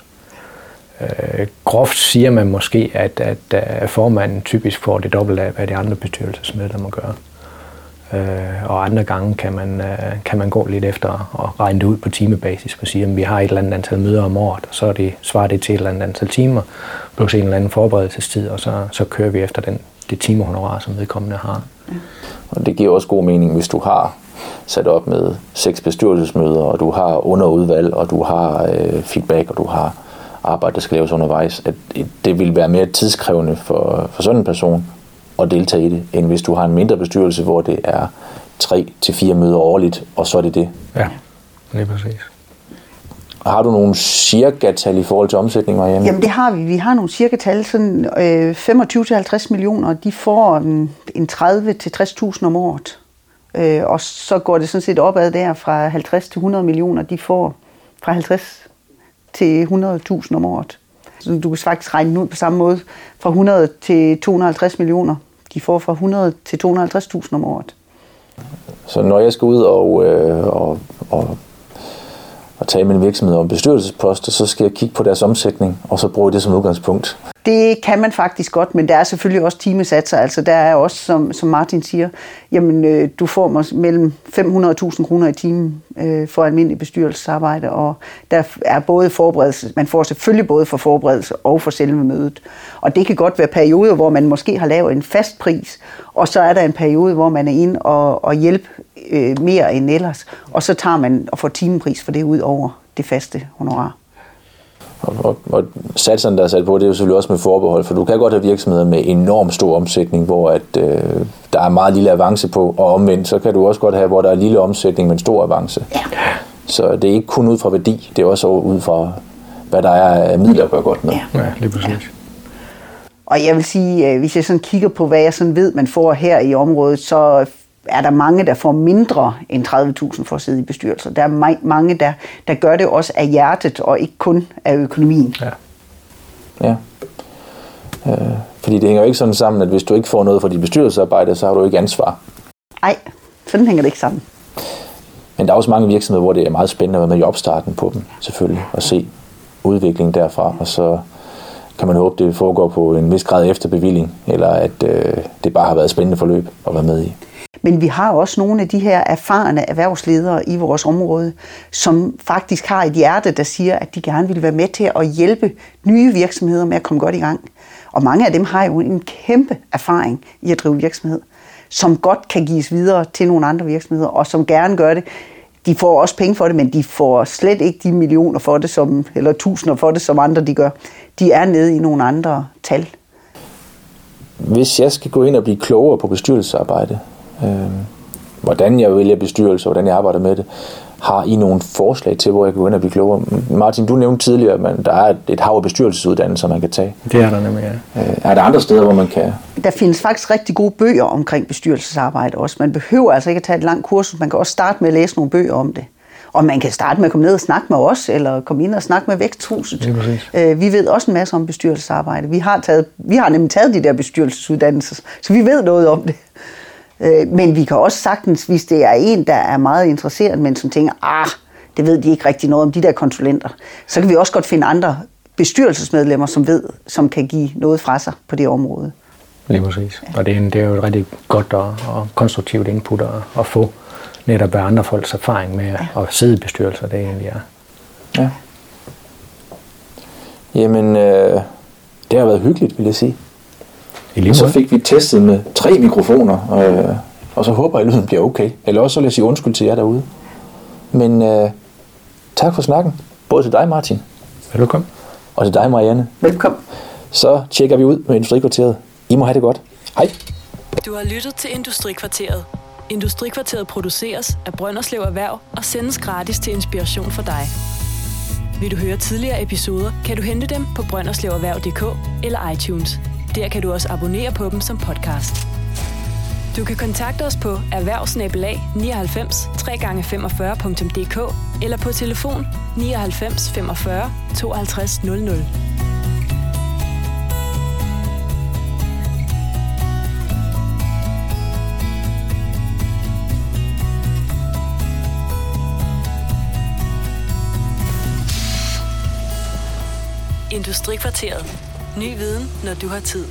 Øh, 1.01 1.47
groft 1.65 1.97
siger 1.97 2.31
man 2.31 2.47
måske, 2.47 2.91
at, 2.93 3.19
at, 3.19 3.37
at 3.51 3.89
formanden 3.89 4.41
typisk 4.41 4.83
får 4.83 4.99
det 4.99 5.13
dobbelt 5.13 5.39
af, 5.39 5.51
hvad 5.51 5.67
de 5.67 5.75
andre 5.75 5.95
bestyrelsesmedlemmer 5.95 6.89
gør. 6.89 7.15
Øh, 8.13 8.69
og 8.69 8.85
andre 8.85 9.03
gange 9.03 9.35
kan 9.35 9.53
man, 9.53 9.81
øh, 9.81 10.23
kan 10.25 10.39
man 10.39 10.49
gå 10.49 10.65
lidt 10.65 10.85
efter 10.85 11.29
og 11.31 11.59
regne 11.59 11.79
det 11.79 11.85
ud 11.85 11.97
på 11.97 12.09
timebasis 12.09 12.77
og 12.81 12.87
sige, 12.87 13.05
at 13.05 13.15
vi 13.15 13.21
har 13.21 13.39
et 13.39 13.43
eller 13.43 13.61
andet 13.61 13.73
antal 13.73 13.99
møder 13.99 14.23
om 14.23 14.37
året, 14.37 14.65
og 14.69 14.75
så 14.75 14.85
er 14.85 14.93
det, 14.93 15.13
svarer 15.21 15.47
det 15.47 15.61
til 15.61 15.75
et 15.75 15.77
eller 15.77 15.89
andet 15.89 16.03
antal 16.03 16.27
timer, 16.27 16.61
plus 17.15 17.33
en 17.33 17.43
eller 17.43 17.55
anden 17.55 17.69
forberedelsestid, 17.69 18.49
og 18.49 18.59
så, 18.59 18.87
så 18.91 19.05
kører 19.05 19.29
vi 19.29 19.39
efter 19.39 19.61
den, 19.61 19.79
det 20.09 20.19
timehonorar, 20.19 20.79
som 20.79 20.97
vedkommende 20.97 21.37
har. 21.37 21.61
Og 22.49 22.65
det 22.65 22.75
giver 22.75 22.93
også 22.93 23.07
god 23.07 23.23
mening, 23.23 23.53
hvis 23.53 23.67
du 23.67 23.79
har 23.79 24.15
sat 24.65 24.87
op 24.87 25.07
med 25.07 25.35
seks 25.53 25.81
bestyrelsesmøder, 25.81 26.61
og 26.61 26.79
du 26.79 26.91
har 26.91 27.27
underudvalg, 27.27 27.93
og 27.93 28.09
du 28.09 28.23
har 28.23 28.63
øh, 28.63 29.03
feedback, 29.03 29.49
og 29.49 29.57
du 29.57 29.67
har 29.67 29.93
arbejde, 30.43 30.75
der 30.75 30.81
skal 30.81 30.95
laves 30.95 31.11
undervejs, 31.11 31.61
at 31.65 31.73
det 32.25 32.39
vil 32.39 32.55
være 32.55 32.67
mere 32.67 32.85
tidskrævende 32.85 33.55
for, 33.55 34.09
for 34.11 34.23
sådan 34.23 34.39
en 34.39 34.45
person 34.45 34.85
at 35.41 35.51
deltage 35.51 35.85
i 35.85 35.89
det, 35.89 36.03
end 36.13 36.25
hvis 36.25 36.41
du 36.41 36.53
har 36.53 36.65
en 36.65 36.73
mindre 36.73 36.97
bestyrelse, 36.97 37.43
hvor 37.43 37.61
det 37.61 37.79
er 37.83 38.07
tre 38.59 38.87
til 39.01 39.13
fire 39.13 39.33
møder 39.33 39.57
årligt, 39.57 40.03
og 40.15 40.27
så 40.27 40.37
er 40.37 40.41
det 40.41 40.55
det. 40.55 40.69
Ja, 40.95 41.07
lige 41.73 41.85
præcis. 41.85 42.19
Har 43.45 43.63
du 43.63 43.71
nogle 43.71 43.95
cirka-tal 43.95 44.97
i 44.97 45.03
forhold 45.03 45.29
til 45.29 45.37
omsætning, 45.37 45.77
Marianne? 45.77 46.05
Jamen 46.05 46.21
det 46.21 46.29
har 46.29 46.51
vi. 46.51 46.63
Vi 46.63 46.77
har 46.77 46.93
nogle 46.93 47.09
cirka 47.09 47.35
tal, 47.35 47.65
sådan 47.65 48.05
øh, 48.17 48.51
25-50 48.51 49.47
millioner, 49.49 49.93
de 49.93 50.11
får 50.11 50.57
en, 50.57 50.95
en 51.15 51.29
30-60.000 51.31 52.45
om 52.45 52.55
året. 52.55 52.99
Øh, 53.55 53.83
og 53.85 54.01
så 54.01 54.39
går 54.39 54.57
det 54.57 54.69
sådan 54.69 54.81
set 54.81 54.99
opad 54.99 55.31
der 55.31 55.53
fra 55.53 55.87
50 55.87 56.29
til 56.29 56.39
100 56.39 56.63
millioner, 56.63 57.01
de 57.01 57.17
får 57.17 57.55
fra 58.03 58.11
50 58.11 58.67
til 59.33 59.65
100.000 59.65 60.35
om 60.35 60.45
året. 60.45 60.79
Så 61.19 61.39
du 61.43 61.49
kan 61.49 61.57
faktisk 61.57 61.93
regne 61.93 62.09
den 62.09 62.17
ud 62.17 62.27
på 62.27 62.35
samme 62.35 62.57
måde. 62.57 62.79
Fra 63.19 63.29
100 63.29 63.69
til 63.81 64.21
250 64.21 64.79
millioner. 64.79 65.15
De 65.57 65.61
får 65.61 65.79
fra 65.79 65.93
100 65.93 66.33
til 66.45 66.59
250.000 66.65 67.27
om 67.31 67.45
året. 67.45 67.75
Så 68.85 69.01
når 69.01 69.19
jeg 69.19 69.33
skal 69.33 69.45
ud 69.45 69.61
og, 69.61 70.05
øh, 70.05 70.47
og, 70.47 70.79
og, 71.11 71.37
og 72.59 72.67
tage 72.67 72.83
min 72.85 73.01
virksomhed 73.01 73.37
om 73.37 73.47
bestyrelsesposter, 73.47 74.31
så 74.31 74.45
skal 74.45 74.63
jeg 74.63 74.73
kigge 74.73 74.95
på 74.95 75.03
deres 75.03 75.21
omsætning, 75.21 75.79
og 75.89 75.99
så 75.99 76.07
bruge 76.07 76.31
det 76.31 76.41
som 76.41 76.53
udgangspunkt. 76.53 77.17
Det 77.47 77.81
kan 77.81 77.99
man 77.99 78.11
faktisk 78.11 78.51
godt, 78.51 78.75
men 78.75 78.87
der 78.87 78.95
er 78.95 79.03
selvfølgelig 79.03 79.43
også 79.43 79.57
timesatser. 79.57 80.17
Altså 80.17 80.41
der 80.41 80.53
er 80.53 80.75
også, 80.75 80.97
som, 80.97 81.33
som 81.33 81.49
Martin 81.49 81.83
siger, 81.83 82.09
jamen 82.51 82.85
øh, 82.85 83.09
du 83.19 83.25
får 83.25 83.47
mig 83.47 83.65
mellem 83.73 84.13
500.000 84.27 85.07
kroner 85.07 85.27
i 85.27 85.33
timen 85.33 85.83
øh, 85.97 86.27
for 86.27 86.43
almindelig 86.43 86.77
bestyrelsesarbejde, 86.77 87.71
og 87.71 87.93
der 88.31 88.43
er 88.61 88.79
både 88.79 89.09
forberedelse, 89.09 89.73
man 89.75 89.87
får 89.87 90.03
selvfølgelig 90.03 90.47
både 90.47 90.65
for 90.65 90.77
forberedelse 90.77 91.35
og 91.35 91.61
for 91.61 91.71
selve 91.71 92.03
mødet. 92.03 92.41
Og 92.81 92.95
det 92.95 93.07
kan 93.07 93.15
godt 93.15 93.39
være 93.39 93.47
perioder, 93.47 93.95
hvor 93.95 94.09
man 94.09 94.25
måske 94.25 94.59
har 94.59 94.67
lavet 94.67 94.91
en 94.91 95.03
fast 95.03 95.39
pris, 95.39 95.79
og 96.13 96.27
så 96.27 96.39
er 96.39 96.53
der 96.53 96.61
en 96.61 96.73
periode, 96.73 97.13
hvor 97.13 97.29
man 97.29 97.47
er 97.47 97.51
inde 97.51 97.79
og, 97.79 98.25
og 98.25 98.33
hjælpe 98.33 98.67
øh, 99.09 99.41
mere 99.41 99.73
end 99.73 99.89
ellers, 99.89 100.25
og 100.51 100.63
så 100.63 100.73
tager 100.73 100.97
man 100.97 101.29
og 101.31 101.39
får 101.39 101.47
timepris 101.47 102.03
for 102.03 102.11
det 102.11 102.23
ud 102.23 102.39
over 102.39 102.81
det 102.97 103.05
faste 103.05 103.47
honorar. 103.57 104.06
Og, 105.01 105.15
og, 105.23 105.37
og 105.51 105.63
satserne, 105.95 106.37
der 106.37 106.43
er 106.43 106.47
sat 106.47 106.65
på, 106.65 106.77
det 106.77 106.83
er 106.83 106.87
jo 106.87 106.93
selvfølgelig 106.93 107.17
også 107.17 107.31
med 107.31 107.39
forbehold, 107.39 107.83
for 107.83 107.95
du 107.95 108.05
kan 108.05 108.19
godt 108.19 108.33
have 108.33 108.43
virksomheder 108.43 108.85
med 108.85 109.01
enorm 109.05 109.51
stor 109.51 109.75
omsætning, 109.75 110.25
hvor 110.25 110.49
at, 110.49 110.77
øh, 110.77 110.99
der 111.53 111.61
er 111.61 111.69
meget 111.69 111.93
lille 111.93 112.11
avance 112.11 112.47
på, 112.47 112.75
og 112.77 112.93
omvendt, 112.93 113.27
så 113.27 113.39
kan 113.39 113.53
du 113.53 113.67
også 113.67 113.81
godt 113.81 113.95
have, 113.95 114.07
hvor 114.07 114.21
der 114.21 114.29
er 114.29 114.35
lille 114.35 114.59
omsætning, 114.59 115.09
men 115.09 115.19
stor 115.19 115.43
avance. 115.43 115.85
Ja. 115.95 115.99
Så 116.65 116.95
det 116.95 117.09
er 117.09 117.13
ikke 117.13 117.27
kun 117.27 117.47
ud 117.47 117.57
fra 117.57 117.69
værdi, 117.69 118.11
det 118.15 118.21
er 118.21 118.25
også 118.25 118.47
ud 118.47 118.81
fra, 118.81 119.11
hvad 119.69 119.81
der 119.81 119.89
er 119.89 120.23
af 120.31 120.39
midler 120.39 120.63
at 120.63 120.71
gøre 120.71 120.81
godt 120.81 121.03
med. 121.03 121.13
Ja, 121.13 121.39
ja 121.39 121.45
lige 121.59 121.69
præcis. 121.69 121.89
Ja. 121.89 121.97
Og 123.25 123.45
jeg 123.45 123.55
vil 123.55 123.63
sige, 123.63 124.11
øh, 124.11 124.19
hvis 124.19 124.35
jeg 124.35 124.45
sådan 124.45 124.59
kigger 124.59 124.87
på, 124.87 125.07
hvad 125.07 125.21
jeg 125.21 125.33
sådan 125.33 125.55
ved, 125.55 125.73
man 125.73 125.87
får 125.87 126.13
her 126.13 126.39
i 126.39 126.55
området, 126.55 126.99
så 126.99 127.45
er 127.89 128.01
der 128.01 128.09
mange, 128.09 128.45
der 128.45 128.53
får 128.53 128.71
mindre 128.71 129.33
end 129.49 129.67
30.000 129.67 130.23
for 130.23 130.35
at 130.35 130.41
sidde 130.41 130.59
i 130.59 130.63
bestyrelser. 130.63 131.09
Der 131.09 131.23
er 131.23 131.57
mange, 131.61 131.93
der, 131.93 132.13
der 132.47 132.53
gør 132.53 132.75
det 132.75 132.87
også 132.87 133.13
af 133.15 133.27
hjertet, 133.27 133.79
og 133.79 133.99
ikke 133.99 134.17
kun 134.17 134.47
af 134.65 134.75
økonomien. 134.75 135.35
Ja. 135.41 135.49
ja. 136.61 136.75
Øh, 138.07 138.37
fordi 138.63 138.75
det 138.75 138.83
hænger 138.83 139.01
jo 139.01 139.05
ikke 139.05 139.17
sådan 139.17 139.33
sammen, 139.33 139.61
at 139.61 139.67
hvis 139.67 139.83
du 139.83 139.93
ikke 139.93 140.07
får 140.07 140.23
noget 140.23 140.41
for 140.41 140.47
dit 140.47 140.61
bestyrelsesarbejde, 140.61 141.35
så 141.35 141.47
har 141.47 141.53
du 141.53 141.65
ikke 141.65 141.77
ansvar. 141.77 142.19
Nej, 142.81 142.95
sådan 143.47 143.67
hænger 143.67 143.81
det 143.81 143.87
ikke 143.87 143.99
sammen. 143.99 144.21
Men 145.37 145.47
der 145.47 145.53
er 145.53 145.57
også 145.57 145.69
mange 145.69 145.87
virksomheder, 145.87 146.21
hvor 146.21 146.33
det 146.33 146.47
er 146.47 146.49
meget 146.49 146.69
spændende 146.69 146.97
at 146.97 147.01
være 147.01 147.07
med 147.07 147.17
i 147.17 147.23
opstarten 147.23 147.73
på 147.73 147.91
dem, 147.93 148.03
selvfølgelig, 148.19 148.65
og 148.73 148.83
se 148.83 149.07
udviklingen 149.63 150.13
derfra, 150.13 150.53
og 150.59 150.67
så 150.67 150.99
kan 151.79 151.87
man 151.87 151.97
håbe, 151.97 152.23
det 152.23 152.35
foregår 152.35 152.67
på 152.67 152.95
en 152.95 153.11
vis 153.11 153.23
grad 153.23 153.45
efter 153.45 153.69
bevilling, 153.69 154.15
eller 154.27 154.49
at 154.49 154.83
øh, 154.85 155.17
det 155.43 155.53
bare 155.53 155.67
har 155.67 155.73
været 155.73 155.85
et 155.85 155.91
spændende 155.91 156.17
forløb 156.17 156.49
at 156.67 156.73
være 156.73 156.83
med 156.83 157.03
i. 157.03 157.15
Men 157.69 157.81
vi 157.81 157.87
har 157.87 158.11
også 158.11 158.41
nogle 158.41 158.61
af 158.61 158.67
de 158.67 158.79
her 158.79 159.03
erfarne 159.05 159.69
erhvervsledere 159.69 160.49
i 160.49 160.57
vores 160.57 160.85
område, 160.85 161.33
som 161.71 162.19
faktisk 162.19 162.65
har 162.65 162.83
et 162.83 162.93
hjerte, 162.93 163.31
der 163.31 163.43
siger, 163.43 163.75
at 163.75 163.95
de 163.95 164.01
gerne 164.01 164.27
vil 164.27 164.41
være 164.41 164.51
med 164.51 164.67
til 164.67 164.91
at 164.95 165.07
hjælpe 165.07 165.51
nye 165.83 166.13
virksomheder 166.13 166.65
med 166.65 166.77
at 166.77 166.83
komme 166.83 166.99
godt 166.99 167.15
i 167.15 167.19
gang. 167.19 167.39
Og 167.91 168.03
mange 168.03 168.25
af 168.25 168.31
dem 168.31 168.43
har 168.43 168.65
jo 168.65 168.79
en 168.79 168.99
kæmpe 168.99 169.57
erfaring 169.73 170.25
i 170.41 170.51
at 170.51 170.59
drive 170.59 170.77
virksomhed, 170.77 171.21
som 171.69 171.97
godt 171.97 172.27
kan 172.27 172.45
gives 172.45 172.71
videre 172.71 173.05
til 173.13 173.27
nogle 173.27 173.45
andre 173.45 173.65
virksomheder, 173.65 174.09
og 174.09 174.27
som 174.27 174.45
gerne 174.45 174.77
gør 174.77 174.93
det. 174.93 175.03
De 175.65 175.75
får 175.75 176.01
også 176.01 176.17
penge 176.17 176.35
for 176.35 176.45
det, 176.45 176.55
men 176.55 176.73
de 176.73 176.83
får 176.83 177.23
slet 177.23 177.61
ikke 177.61 177.79
de 177.83 177.91
millioner 177.91 178.39
for 178.39 178.57
det, 178.57 178.69
som, 178.69 179.05
eller 179.15 179.33
tusinder 179.33 179.75
for 179.75 179.91
det, 179.91 180.01
som 180.01 180.19
andre 180.19 180.41
de 180.41 180.55
gør. 180.55 180.69
De 181.19 181.31
er 181.31 181.45
nede 181.45 181.75
i 181.75 181.79
nogle 181.79 182.03
andre 182.03 182.47
tal. 182.63 182.87
Hvis 184.37 184.79
jeg 184.79 184.91
skal 184.91 185.11
gå 185.11 185.23
ind 185.23 185.35
og 185.35 185.43
blive 185.43 185.57
klogere 185.57 185.97
på 185.97 186.07
bestyrelsesarbejde, 186.07 186.99
øh, 187.43 187.69
hvordan 188.41 188.79
jeg 188.79 188.95
vælger 188.95 189.15
bestyrelse, 189.15 189.65
hvordan 189.65 189.87
jeg 189.87 189.95
arbejder 189.95 190.19
med 190.19 190.35
det. 190.35 190.45
Har 191.01 191.23
I 191.23 191.35
nogle 191.35 191.61
forslag 191.61 192.17
til, 192.17 192.31
hvor 192.31 192.45
jeg 192.45 192.53
kan 192.53 192.61
gå 192.61 192.67
ind 192.67 192.75
og 192.75 192.81
blive 192.81 192.91
klogere? 192.91 193.21
Martin, 193.49 193.85
du 193.85 193.95
nævnte 193.95 194.25
tidligere, 194.25 194.69
at 194.69 194.85
der 194.85 194.91
er 194.91 195.15
et 195.27 195.39
hav 195.39 195.53
af 195.55 195.61
bestyrelsesuddannelser, 195.61 196.47
man 196.47 196.61
kan 196.61 196.69
tage. 196.69 196.95
Det 197.11 197.21
er 197.21 197.29
der 197.29 197.39
nemlig, 197.39 197.71
ja. 197.95 198.01
Øh, 198.01 198.17
er 198.23 198.35
der 198.35 198.41
andre 198.41 198.61
steder, 198.61 198.83
hvor 198.83 198.93
man 198.93 199.07
kan... 199.07 199.33
Der 199.63 199.71
findes 199.71 200.01
faktisk 200.01 200.31
rigtig 200.31 200.55
gode 200.55 200.71
bøger 200.71 201.03
omkring 201.03 201.47
bestyrelsesarbejde 201.47 202.37
også. 202.37 202.55
Man 202.59 202.71
behøver 202.71 203.11
altså 203.11 203.29
ikke 203.29 203.37
at 203.39 203.43
tage 203.43 203.57
et 203.57 203.63
langt 203.63 203.85
kursus. 203.85 204.19
Man 204.19 204.29
kan 204.29 204.39
også 204.39 204.51
starte 204.51 204.77
med 204.81 204.87
at 204.87 204.93
læse 204.93 205.15
nogle 205.15 205.29
bøger 205.29 205.53
om 205.53 205.73
det. 205.73 205.85
Og 206.33 206.45
man 206.45 206.59
kan 206.59 206.71
starte 206.71 206.99
med 206.99 207.05
at 207.05 207.11
komme 207.11 207.25
ned 207.25 207.33
og 207.33 207.39
snakke 207.39 207.67
med 207.69 207.77
os, 207.77 208.09
eller 208.09 208.41
komme 208.41 208.63
ind 208.63 208.75
og 208.75 208.83
snakke 208.83 209.09
med 209.09 209.17
Væksthuset. 209.17 209.95
Øh, 210.33 210.61
vi 210.61 210.71
ved 210.71 210.87
også 210.87 211.11
en 211.11 211.13
masse 211.13 211.35
om 211.35 211.45
bestyrelsesarbejde. 211.45 212.29
Vi 212.29 212.39
har, 212.39 212.59
taget, 212.61 212.85
vi 212.97 213.15
har 213.15 213.29
nemlig 213.29 213.51
taget 213.51 213.73
de 213.73 213.83
der 213.83 213.93
bestyrelsesuddannelser, 213.93 214.95
så 215.21 215.33
vi 215.33 215.39
ved 215.39 215.63
noget 215.63 215.87
om 215.87 216.01
det. 216.01 216.15
Øh, 216.99 217.27
men 217.27 217.55
vi 217.55 217.63
kan 217.63 217.77
også 217.77 217.97
sagtens, 217.97 218.45
hvis 218.45 218.65
det 218.65 218.85
er 218.85 218.91
en, 218.91 219.23
der 219.23 219.33
er 219.33 219.57
meget 219.57 219.85
interesseret, 219.85 220.39
men 220.39 220.55
som 220.55 220.69
tænker, 220.69 220.93
ah, 221.01 221.27
det 221.77 221.85
ved 221.85 222.01
de 222.01 222.09
ikke 222.09 222.25
rigtig 222.25 222.49
noget 222.49 222.63
om, 222.63 222.71
de 222.71 222.81
der 222.81 222.91
konsulenter, 222.91 223.49
så 223.87 223.99
kan 223.99 224.09
vi 224.09 224.15
også 224.15 224.33
godt 224.33 224.45
finde 224.45 224.67
andre 224.67 224.97
bestyrelsesmedlemmer, 225.35 226.25
som 226.25 226.47
ved, 226.47 226.63
som 226.87 227.09
kan 227.09 227.27
give 227.27 227.49
noget 227.55 227.79
fra 227.79 227.99
sig 227.99 228.13
på 228.27 228.35
det 228.35 228.47
område. 228.47 228.91
Lige 229.47 229.61
præcis. 229.61 230.03
Ja. 230.03 230.19
Og 230.19 230.25
det 230.25 230.37
er, 230.37 230.41
det 230.41 230.55
er 230.55 230.65
jo 230.65 230.75
et 230.75 230.83
rigtig 230.83 231.05
godt 231.27 231.53
og, 231.53 231.75
og 231.87 232.07
konstruktivt 232.15 232.67
input 232.67 233.01
at, 233.01 233.07
at 233.39 233.45
få 233.45 233.71
netop 234.25 234.55
af 234.55 234.63
andre 234.63 234.83
folks 234.83 235.13
erfaring 235.13 235.55
med 235.55 235.65
ja. 235.65 236.01
at 236.01 236.07
sidde 236.09 236.33
i 236.33 236.37
bestyrelser, 236.37 236.87
det 236.87 236.99
egentlig 236.99 237.27
er. 237.27 237.39
Ja. 238.17 238.29
Jamen, 240.55 240.95
øh, 240.95 241.41
det 242.11 242.19
har 242.19 242.25
været 242.25 242.39
hyggeligt, 242.39 242.77
vil 242.77 242.85
jeg 242.85 242.95
sige. 242.95 243.15
Lige 244.21 244.35
så 244.35 244.47
fik 244.47 244.71
vi 244.71 244.79
testet 244.79 245.21
med 245.21 245.39
tre 245.55 245.79
mikrofoner, 245.79 246.53
øh, 246.53 246.95
og 247.35 247.45
så 247.45 247.51
håber 247.51 247.79
jeg, 247.79 247.87
at 247.87 247.93
lyden 247.93 248.05
bliver 248.05 248.21
okay. 248.21 248.49
Eller 248.65 248.81
også 248.81 248.93
så 248.93 248.99
vil 248.99 249.05
jeg 249.05 249.13
sige 249.13 249.25
undskyld 249.25 249.53
til 249.53 249.67
jer 249.67 249.75
derude. 249.75 250.03
Men 250.91 251.21
øh, 251.21 251.49
tak 252.35 252.55
for 252.55 252.61
snakken. 252.61 253.01
Både 253.29 253.43
til 253.43 253.51
dig, 253.51 253.67
Martin. 253.67 254.01
Velkommen. 254.53 254.87
Og 255.35 255.45
til 255.45 255.53
dig, 255.53 255.71
Marianne. 255.71 256.07
Velkommen. 256.21 256.61
Så 257.11 257.43
tjekker 257.49 257.77
vi 257.77 257.83
ud 257.83 258.03
med 258.07 258.15
Industrikvarteret. 258.15 258.75
I 259.09 259.15
må 259.15 259.25
have 259.25 259.33
det 259.33 259.41
godt. 259.41 259.61
Hej. 259.97 260.11
Du 260.85 260.95
har 260.95 261.03
lyttet 261.03 261.35
til 261.35 261.49
Industrikvarteret. 261.55 262.45
Industrikvarteret 262.89 263.67
produceres 263.67 264.37
af 264.45 264.53
Brønderslev 264.53 265.01
Erhverv 265.01 265.39
og 265.57 265.65
sendes 265.65 265.97
gratis 265.97 266.39
til 266.39 266.53
inspiration 266.53 267.11
for 267.11 267.21
dig. 267.21 267.47
Vil 268.61 268.71
du 268.71 268.75
høre 268.75 268.97
tidligere 268.97 269.41
episoder, 269.41 269.91
kan 270.05 270.15
du 270.17 270.21
hente 270.21 270.47
dem 270.47 270.65
på 270.75 270.83
brønderslevererhverv.dk 270.89 271.83
eller 272.23 272.51
iTunes. 272.51 272.99
Der 273.37 273.49
kan 273.49 273.61
du 273.61 273.73
også 273.73 273.89
abonnere 273.89 274.31
på 274.31 274.49
dem 274.49 274.61
som 274.61 274.77
podcast. 274.77 275.47
Du 276.57 276.65
kan 276.65 276.75
kontakte 276.75 277.21
os 277.25 277.35
på 277.35 277.49
erhvervsnabelag 277.71 278.59
99 278.75 279.45
3x45.dk 279.45 281.35
eller 281.63 281.77
på 281.77 281.91
telefon 281.91 282.47
99 282.77 283.49
45 283.49 284.11
52 284.35 285.03
00. 285.03 285.45
Industrikvarteret. 300.51 301.76
Ny 301.97 302.17
viden, 302.17 302.51
når 302.63 302.73
du 302.73 302.87
har 302.87 302.99
tid. 302.99 303.25